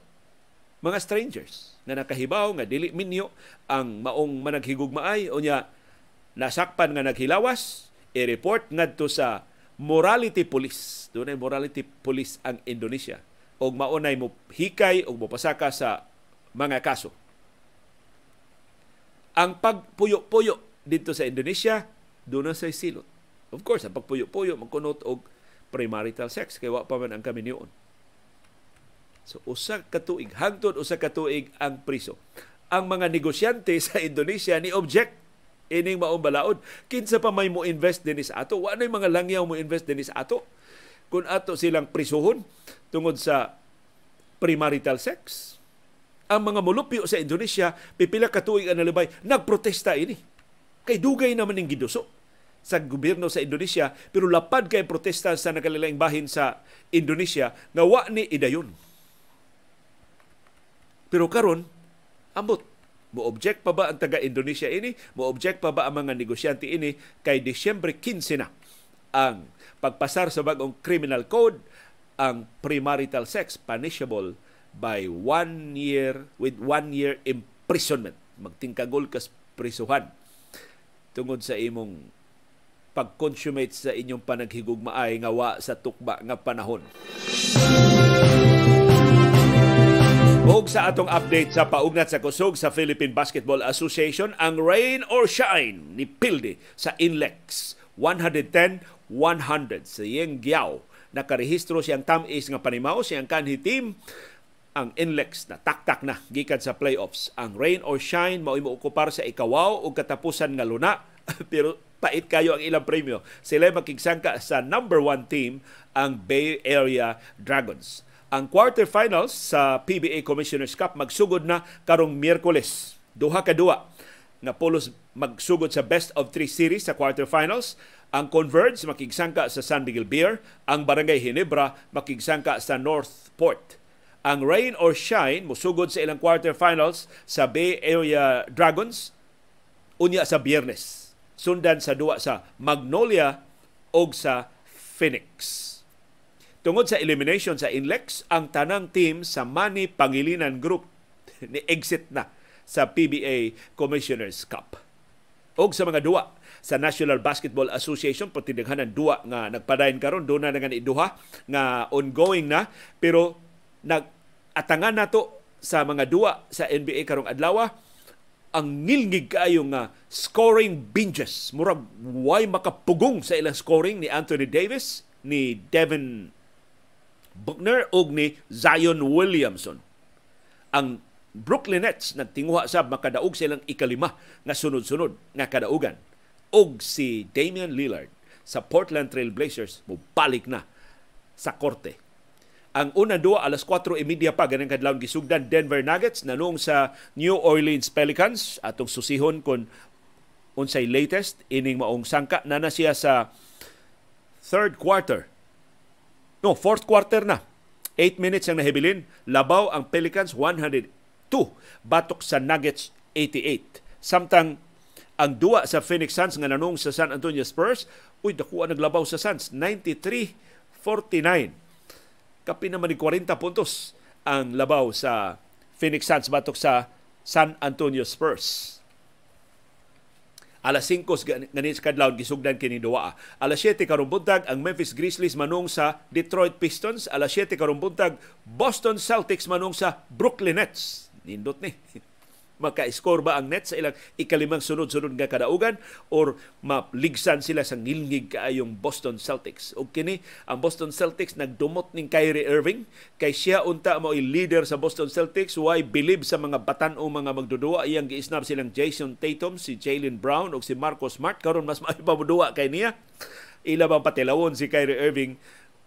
mga 0.87 1.03
strangers 1.03 1.75
na 1.83 1.99
nakahibaw 1.99 2.55
nga 2.61 2.67
dili 2.69 2.95
minyo 2.95 3.35
ang 3.67 4.07
maong 4.07 4.38
managhigugmaay 4.45 5.35
o 5.35 5.43
nya 5.43 5.67
nasakpan 6.38 6.95
nga 6.95 7.03
naghilawas 7.03 7.90
i-report 8.14 8.71
ngadto 8.71 9.11
sa 9.11 9.43
morality 9.80 10.46
police 10.46 11.10
dunay 11.10 11.34
morality 11.34 11.82
police 11.82 12.38
ang 12.46 12.62
Indonesia 12.62 13.18
og 13.58 13.74
maunay 13.74 14.18
mo 14.18 14.34
hikay 14.50 15.06
og 15.06 15.18
mopasaka 15.18 15.70
sa 15.70 16.06
mga 16.54 16.82
kaso. 16.82 17.10
Ang 19.34 19.58
pagpuyo-puyo 19.58 20.62
dito 20.87 21.10
sa 21.10 21.26
Indonesia, 21.26 21.90
doon 22.28 22.54
sa 22.54 22.70
silot. 22.70 23.04
Of 23.50 23.66
course, 23.66 23.82
ang 23.82 23.94
pagpuyo-puyo 23.94 24.54
magkunot 24.54 25.02
og 25.02 25.26
premarital 25.74 26.30
sex 26.30 26.62
kay 26.62 26.70
wa 26.70 26.87
pa 26.87 26.98
man 27.02 27.10
ang 27.10 27.24
kami 27.24 27.42
niyon. 27.42 27.66
So 29.26 29.42
usa 29.48 29.82
ka 29.82 29.98
tuig, 29.98 30.30
hangtod 30.38 30.78
usa 30.78 31.00
ka 31.00 31.10
tuig 31.10 31.50
ang 31.58 31.82
priso. 31.82 32.14
Ang 32.70 32.87
mga 32.87 33.10
negosyante 33.10 33.74
sa 33.82 33.98
Indonesia 33.98 34.54
ni 34.62 34.70
object 34.70 35.23
ining 35.72 36.00
maong 36.00 36.20
balaod. 36.20 36.59
Kinsa 36.88 37.20
pa 37.20 37.33
may 37.33 37.48
mo 37.48 37.64
invest 37.64 38.05
din 38.05 38.20
sa 38.20 38.44
ato? 38.44 38.61
Wa 38.61 38.77
mga 38.77 39.09
langyaw 39.09 39.44
mo 39.44 39.57
invest 39.57 39.88
din 39.88 40.03
sa 40.05 40.24
ato? 40.24 40.44
Kung 41.09 41.24
ato 41.29 41.55
silang 41.55 41.88
prisuhon, 41.88 42.42
tungod 42.90 43.16
sa 43.20 43.57
premarital 44.42 44.98
sex. 45.00 45.55
Ang 46.29 46.53
mga 46.53 46.61
mulupyo 46.64 47.05
sa 47.05 47.20
Indonesia, 47.20 47.77
pipila 47.96 48.33
ka 48.33 48.40
tuig 48.40 48.66
ang 48.66 48.81
nalibay, 48.81 49.09
nagprotesta 49.22 49.94
ini. 49.94 50.16
Kay 50.85 51.00
dugay 51.00 51.33
naman 51.33 51.57
ng 51.61 51.68
giduso 51.68 52.09
sa 52.64 52.81
gobyerno 52.81 53.29
sa 53.29 53.44
Indonesia, 53.44 53.92
pero 54.09 54.24
lapad 54.24 54.72
kay 54.72 54.88
protesta 54.88 55.37
sa 55.37 55.53
nakalilaing 55.53 56.00
bahin 56.00 56.24
sa 56.24 56.64
Indonesia 56.88 57.53
nga 57.77 57.85
wa 57.85 58.09
ni 58.09 58.24
idayon. 58.33 58.72
Pero 61.12 61.29
karon 61.29 61.68
ambot 62.35 62.64
mo 63.14 63.31
object 63.31 63.62
pa 63.62 63.70
ba 63.70 63.94
ang 63.94 63.98
taga 64.03 64.18
Indonesia 64.18 64.66
ini? 64.66 64.98
Mo 65.14 65.31
object 65.31 65.62
pa 65.62 65.70
ba 65.70 65.87
ang 65.87 66.03
mga 66.03 66.18
negosyante 66.18 66.66
ini 66.66 66.98
kay 67.22 67.38
Disyembre 67.38 67.94
15 67.94 68.42
na 68.42 68.50
ang 69.14 69.46
pagpasar 69.79 70.35
sa 70.35 70.42
bagong 70.42 70.74
criminal 70.83 71.22
code 71.31 71.62
ang 72.18 72.50
premarital 72.59 73.31
sex 73.31 73.55
punishable 73.55 74.35
by 74.74 75.07
one 75.07 75.79
year 75.79 76.27
with 76.42 76.59
one 76.59 76.90
year 76.90 77.22
imprisonment. 77.22 78.18
Magtingkagol 78.42 79.07
kas 79.07 79.31
prisuhan 79.55 80.11
tungod 81.14 81.46
sa 81.46 81.55
imong 81.55 82.11
pag-consummate 82.94 83.74
sa 83.74 83.90
inyong 83.94 84.22
panaghigugmaay 84.22 85.22
nga 85.22 85.31
wa 85.31 85.59
sa 85.62 85.79
tukba 85.79 86.18
nga 86.22 86.38
panahon. 86.38 86.83
Og 90.44 90.68
sa 90.68 90.92
atong 90.92 91.09
update 91.09 91.57
sa 91.57 91.64
paugnat 91.64 92.12
sa 92.12 92.20
kusog 92.20 92.61
sa 92.61 92.68
Philippine 92.68 93.16
Basketball 93.16 93.64
Association, 93.64 94.37
ang 94.37 94.61
rain 94.61 95.00
or 95.09 95.24
shine 95.24 95.96
ni 95.96 96.04
Pilde 96.04 96.61
sa 96.76 96.92
Inlex 97.00 97.72
110-100 97.96 98.85
sa 99.88 100.04
Yeng 100.04 100.44
Giao 100.44 100.85
nakarehistro 101.16 101.80
siyang 101.80 102.04
tamis 102.04 102.52
nga 102.52 102.61
panimaw 102.61 103.00
siyang 103.00 103.24
kanhi 103.24 103.57
team 103.57 103.96
ang 104.76 104.92
Inlex 105.00 105.48
na 105.48 105.57
taktak 105.57 106.04
na 106.04 106.20
gikan 106.28 106.61
sa 106.61 106.76
playoffs. 106.76 107.33
Ang 107.40 107.57
rain 107.57 107.80
or 107.80 107.96
shine 107.96 108.44
mao 108.44 108.61
imo 108.61 108.76
okupar 108.76 109.09
sa 109.09 109.24
ikawaw 109.24 109.80
o 109.80 109.96
katapusan 109.96 110.61
nga 110.61 110.68
luna 110.68 111.09
pero 111.52 111.80
pait 112.04 112.28
kayo 112.28 112.61
ang 112.61 112.61
ilang 112.61 112.85
premyo. 112.85 113.24
Sila 113.40 113.72
makigsangka 113.72 114.37
sa 114.44 114.61
number 114.61 115.00
one 115.00 115.24
team 115.24 115.64
ang 115.96 116.20
Bay 116.20 116.61
Area 116.68 117.16
Dragons. 117.40 118.04
Ang 118.35 118.51
quarterfinals 118.51 119.31
sa 119.31 119.87
PBA 119.87 120.27
Commissioner's 120.27 120.75
Cup 120.75 120.99
magsugod 120.99 121.47
na 121.47 121.62
karong 121.87 122.18
Miyerkules. 122.18 122.99
Duha 123.14 123.47
ka 123.47 123.55
duwa 123.55 123.87
nga 124.42 124.51
polos 124.51 124.90
magsugod 125.14 125.70
sa 125.70 125.87
best 125.87 126.11
of 126.18 126.35
three 126.35 126.51
series 126.51 126.90
sa 126.90 126.99
quarterfinals. 126.99 127.79
Ang 128.11 128.35
Converge 128.35 128.83
makigsangka 128.90 129.47
sa 129.47 129.62
San 129.62 129.87
Miguel 129.87 130.03
Beer, 130.03 130.42
ang 130.66 130.83
Barangay 130.83 131.23
Hinebra 131.23 131.79
makigsangka 131.94 132.59
sa 132.59 132.75
Northport. 132.75 133.79
Ang 134.27 134.42
Rain 134.42 134.75
or 134.83 134.99
Shine 134.99 135.47
musugod 135.47 135.94
sa 135.94 136.03
ilang 136.03 136.18
quarterfinals 136.18 137.07
sa 137.31 137.47
Bay 137.47 137.79
Area 137.87 138.42
Dragons 138.51 139.14
unya 140.03 140.27
sa 140.27 140.42
Biyernes. 140.42 141.14
Sundan 141.38 141.79
sa 141.79 141.94
duwa 141.94 142.18
sa 142.18 142.42
Magnolia 142.59 143.47
o 143.94 144.11
sa 144.11 144.51
Phoenix. 144.66 145.73
Tungod 146.64 146.88
sa 146.88 146.96
elimination 146.96 147.61
sa 147.61 147.68
Inlex, 147.68 148.24
ang 148.33 148.48
tanang 148.48 148.88
team 148.88 149.20
sa 149.20 149.44
Mani 149.44 149.85
Pangilinan 149.85 150.64
Group 150.64 150.88
ni 151.53 151.61
exit 151.68 152.09
na 152.09 152.33
sa 152.64 152.88
PBA 152.88 153.53
Commissioners 153.77 154.48
Cup. 154.48 154.81
Og 155.61 155.77
sa 155.77 155.85
mga 155.85 156.00
duwa 156.00 156.33
sa 156.64 156.81
National 156.81 157.20
Basketball 157.20 157.68
Association 157.68 158.33
patindighanan 158.33 158.96
duwa 158.96 159.20
nga 159.29 159.53
nagpadayon 159.53 160.00
karon 160.00 160.24
do 160.24 160.40
na 160.40 160.48
nga 160.48 160.72
iduha 160.72 161.20
nga 161.53 161.87
ongoing 161.92 162.48
na 162.48 162.72
pero 162.96 163.37
nag 163.85 164.09
atangan 164.57 164.96
nato 164.96 165.44
sa 165.61 165.85
mga 165.85 166.09
duwa 166.09 166.48
sa 166.48 166.64
NBA 166.64 167.05
karong 167.05 167.29
adlaw 167.29 167.68
ang 168.57 168.88
ngilngig 168.88 169.37
kaayo 169.37 169.62
nga 169.68 169.92
scoring 170.09 170.90
binges 170.96 171.53
murag 171.53 171.85
way 172.00 172.48
makapugong 172.48 173.20
sa 173.20 173.37
ilang 173.37 173.55
scoring 173.55 174.00
ni 174.00 174.09
Anthony 174.09 174.48
Davis 174.48 175.05
ni 175.20 175.61
Devin 175.68 176.33
Buckner 177.35 177.90
ug 177.90 178.14
ni 178.14 178.38
Zion 178.49 179.03
Williamson 179.03 179.83
ang 180.75 181.03
Brooklyn 181.35 181.83
Nets 181.83 182.14
nagtinguha 182.14 182.70
sab 182.70 182.90
makadaog 182.90 183.35
silang 183.35 183.62
ikalima 183.66 184.14
nga 184.47 184.55
sunod-sunod 184.55 185.18
nga 185.35 185.51
kadaugan 185.51 185.99
og 186.55 186.79
si 186.79 187.27
Damian 187.35 187.75
Lillard 187.75 188.11
sa 188.47 188.62
Portland 188.62 189.11
Trail 189.11 189.35
Blazers 189.35 189.83
mubalik 189.90 190.47
na 190.47 190.62
sa 191.35 191.59
korte. 191.59 191.99
Ang 192.75 192.94
una 192.94 193.18
duwa 193.18 193.42
alas 193.42 193.67
4:30 193.67 194.31
pa 194.35 194.46
ganang 194.46 194.71
kadlawon 194.71 195.02
gisugdan 195.02 195.50
Denver 195.50 195.83
Nuggets 195.83 196.23
nanong 196.23 196.58
sa 196.58 196.94
New 197.19 197.35
Orleans 197.35 197.90
Pelicans 197.90 198.58
atong 198.63 198.90
susihon 198.90 199.42
kon 199.42 199.67
unsay 200.54 200.87
latest 200.87 201.42
ining 201.50 201.83
maong 201.83 202.06
sangka 202.06 202.42
na 202.46 202.63
na 202.63 202.71
siya 202.71 202.94
sa 202.94 203.35
third 204.42 204.79
quarter. 204.79 205.27
No, 206.45 206.53
fourth 206.53 206.85
quarter 206.85 207.25
na. 207.25 207.40
8 207.97 208.21
minutes 208.21 208.53
ang 208.53 208.61
nahibilin. 208.61 209.09
Labaw 209.25 209.73
ang 209.73 209.88
Pelicans 209.88 210.37
102 210.37 210.92
batok 211.81 212.21
sa 212.21 212.37
Nuggets 212.37 212.92
88. 213.17 213.81
Samtang 214.05 214.61
ang 215.17 215.33
duwa 215.40 215.65
sa 215.65 215.81
Phoenix 215.81 216.13
Suns 216.13 216.37
nga 216.37 216.53
nanong 216.53 216.77
sa 216.77 216.92
San 216.92 217.17
Antonio 217.17 217.40
Spurs, 217.49 217.88
uy, 218.21 218.37
dakuha 218.37 218.69
naglabaw 218.69 219.09
sa 219.09 219.17
Suns, 219.17 219.57
93-49. 219.57 220.85
Kapi 222.45 222.67
naman 222.69 222.92
ni 222.92 223.01
40 223.01 223.25
puntos 223.40 223.97
ang 224.29 224.53
labaw 224.53 224.92
sa 224.92 225.40
Phoenix 225.81 226.05
Suns 226.05 226.29
batok 226.29 226.61
sa 226.61 226.92
San 227.25 227.57
Antonio 227.65 228.05
Spurs. 228.05 228.73
Alas 230.65 230.88
5 230.88 231.04
ganit 231.29 231.52
sa 231.52 232.17
gisugdan 232.17 232.56
kini 232.56 232.81
duwa. 232.81 233.12
Alas 233.37 233.60
7 233.60 233.85
karong 233.85 234.08
buntag 234.08 234.48
ang 234.48 234.65
Memphis 234.65 234.96
Grizzlies 234.96 235.37
manung 235.37 235.69
sa 235.69 236.00
Detroit 236.08 236.56
Pistons. 236.56 237.04
Alas 237.12 237.37
7 237.37 237.60
karong 237.60 237.77
buntag 237.77 238.17
Boston 238.48 238.96
Celtics 238.96 239.44
manung 239.44 239.77
sa 239.77 240.00
Brooklyn 240.08 240.56
Nets. 240.56 241.12
Nindot 241.29 241.60
ni. 241.60 241.77
maka-score 242.63 243.21
ba 243.21 243.35
ang 243.37 243.50
Nets 243.50 243.75
sa 243.75 243.79
ilang 243.79 243.96
ikalimang 244.15 244.63
sunod-sunod 244.63 245.19
nga 245.19 245.27
kadaugan 245.27 245.77
or 246.09 246.38
maligsan 246.63 247.42
sila 247.42 247.67
sa 247.67 247.75
ngilngig 247.75 248.35
kaayong 248.35 248.79
Boston 248.79 249.19
Celtics. 249.19 249.75
O 249.75 249.90
kini 249.90 250.23
ang 250.46 250.63
Boston 250.63 250.94
Celtics 250.94 251.35
nagdumot 251.35 251.90
ning 251.92 252.07
Kyrie 252.07 252.46
Irving 252.46 252.87
kay 253.19 253.35
siya 253.35 253.67
unta 253.67 253.98
mo 253.98 254.15
leader 254.15 254.63
sa 254.63 254.79
Boston 254.79 255.11
Celtics 255.11 255.59
why 255.59 255.83
believe 255.83 256.23
sa 256.23 256.38
mga 256.38 256.63
batan 256.63 256.94
o 256.94 257.11
mga 257.11 257.35
magdudua 257.35 257.85
iyang 257.90 258.07
giisnab 258.07 258.46
silang 258.46 258.71
Jason 258.71 259.19
Tatum, 259.19 259.59
si 259.59 259.75
Jalen 259.75 260.23
Brown 260.23 260.55
o 260.55 260.63
si 260.63 260.79
Marcus 260.79 261.19
Smart 261.19 261.42
karon 261.42 261.67
mas 261.67 261.83
maipamudua 261.83 262.55
kay 262.55 262.71
niya. 262.71 262.94
Ila 263.65 263.88
bang 263.88 264.05
patilawon 264.05 264.55
si 264.55 264.71
Kyrie 264.71 264.98
Irving 264.98 265.40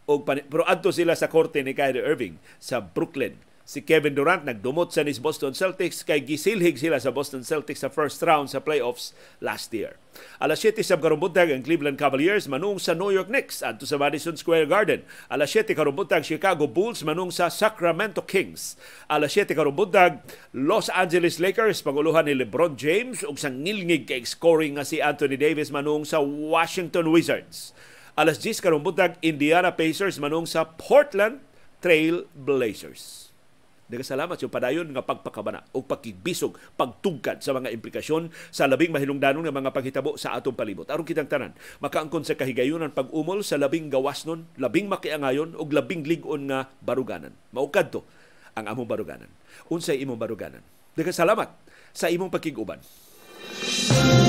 og 0.07 0.24
pero 0.24 0.63
adto 0.63 0.91
sila 0.91 1.15
sa 1.15 1.28
korte 1.28 1.59
ni 1.63 1.76
Kyrie 1.76 2.03
Irving 2.03 2.39
sa 2.59 2.80
Brooklyn 2.80 3.46
si 3.68 3.84
Kevin 3.84 4.15
Durant 4.15 4.47
nagdumot 4.47 4.95
sa 4.95 5.03
nis 5.03 5.20
Boston 5.20 5.51
Celtics 5.51 5.99
kay 6.07 6.24
gisilhig 6.24 6.80
sila 6.80 7.03
sa 7.03 7.11
Boston 7.11 7.43
Celtics 7.43 7.84
sa 7.84 7.91
first 7.91 8.24
round 8.24 8.47
sa 8.47 8.63
playoffs 8.63 9.11
last 9.43 9.76
year. 9.76 9.99
Alas 10.39 10.63
7 10.63 10.80
sa 10.88 10.95
karumbuntag 10.95 11.51
ang 11.51 11.68
Cleveland 11.68 11.99
Cavaliers 11.99 12.47
manung 12.47 12.80
sa 12.80 12.95
New 12.95 13.11
York 13.11 13.28
Knicks 13.28 13.59
adto 13.59 13.84
sa 13.84 13.99
Madison 13.99 14.39
Square 14.39 14.72
Garden. 14.72 15.03
Alas 15.28 15.51
7 15.51 15.76
karumbuntag 15.76 16.24
Chicago 16.24 16.63
Bulls 16.63 17.03
manung 17.03 17.28
sa 17.28 17.51
Sacramento 17.51 18.24
Kings. 18.24 18.80
Alas 19.11 19.36
7 19.36 19.51
karumbuntag 19.51 20.24
Los 20.55 20.88
Angeles 20.88 21.43
Lakers 21.43 21.84
panguluhan 21.84 22.32
ni 22.32 22.39
LeBron 22.39 22.80
James 22.80 23.28
ug 23.28 23.36
sa 23.36 23.51
ngilngig 23.51 24.07
kay 24.07 24.24
scoring 24.24 24.80
nga 24.80 24.88
si 24.88 25.03
Anthony 25.03 25.36
Davis 25.36 25.76
manung 25.76 26.07
sa 26.07 26.24
Washington 26.24 27.11
Wizards. 27.11 27.76
Alas 28.15 28.39
10 28.39 28.63
karumbuntag 28.63 29.20
Indiana 29.20 29.76
Pacers 29.76 30.24
manung 30.24 30.47
sa 30.47 30.63
Portland 30.63 31.43
Trail 31.84 32.26
Blazers. 32.32 33.26
Nagasalamat 33.88 34.38
yung 34.43 34.51
padayon 34.51 34.88
nga 34.91 35.03
pagpakabana 35.03 35.63
o 35.71 35.83
pagkibisog, 35.83 36.59
pagtugkad 36.75 37.39
sa 37.39 37.55
mga 37.55 37.71
implikasyon 37.71 38.29
sa 38.51 38.67
labing 38.67 38.91
mahinungdanon 38.91 39.47
nga 39.47 39.55
mga 39.55 39.71
paghitabo 39.71 40.19
sa 40.19 40.35
atong 40.35 40.55
palibot. 40.55 40.88
Aron 40.91 41.07
kitang 41.07 41.31
tanan, 41.31 41.55
makaangkon 41.79 42.27
sa 42.27 42.35
kahigayunan 42.35 42.91
pag-umol 42.91 43.41
sa 43.47 43.55
labing 43.55 43.88
gawasnon, 43.88 44.47
labing 44.59 44.91
makiangayon 44.91 45.55
o 45.55 45.63
labing 45.63 46.03
ligon 46.03 46.51
nga 46.51 46.67
baruganan. 46.83 47.31
Maukad 47.55 47.89
to 47.89 48.03
ang 48.59 48.67
among 48.67 48.89
baruganan. 48.89 49.31
Unsay 49.71 50.03
imong 50.03 50.19
baruganan. 50.19 50.61
Nagasalamat 50.99 51.53
sa 51.95 52.11
imong 52.11 52.33
pagkiguban. 52.33 52.83
Música 53.57 54.26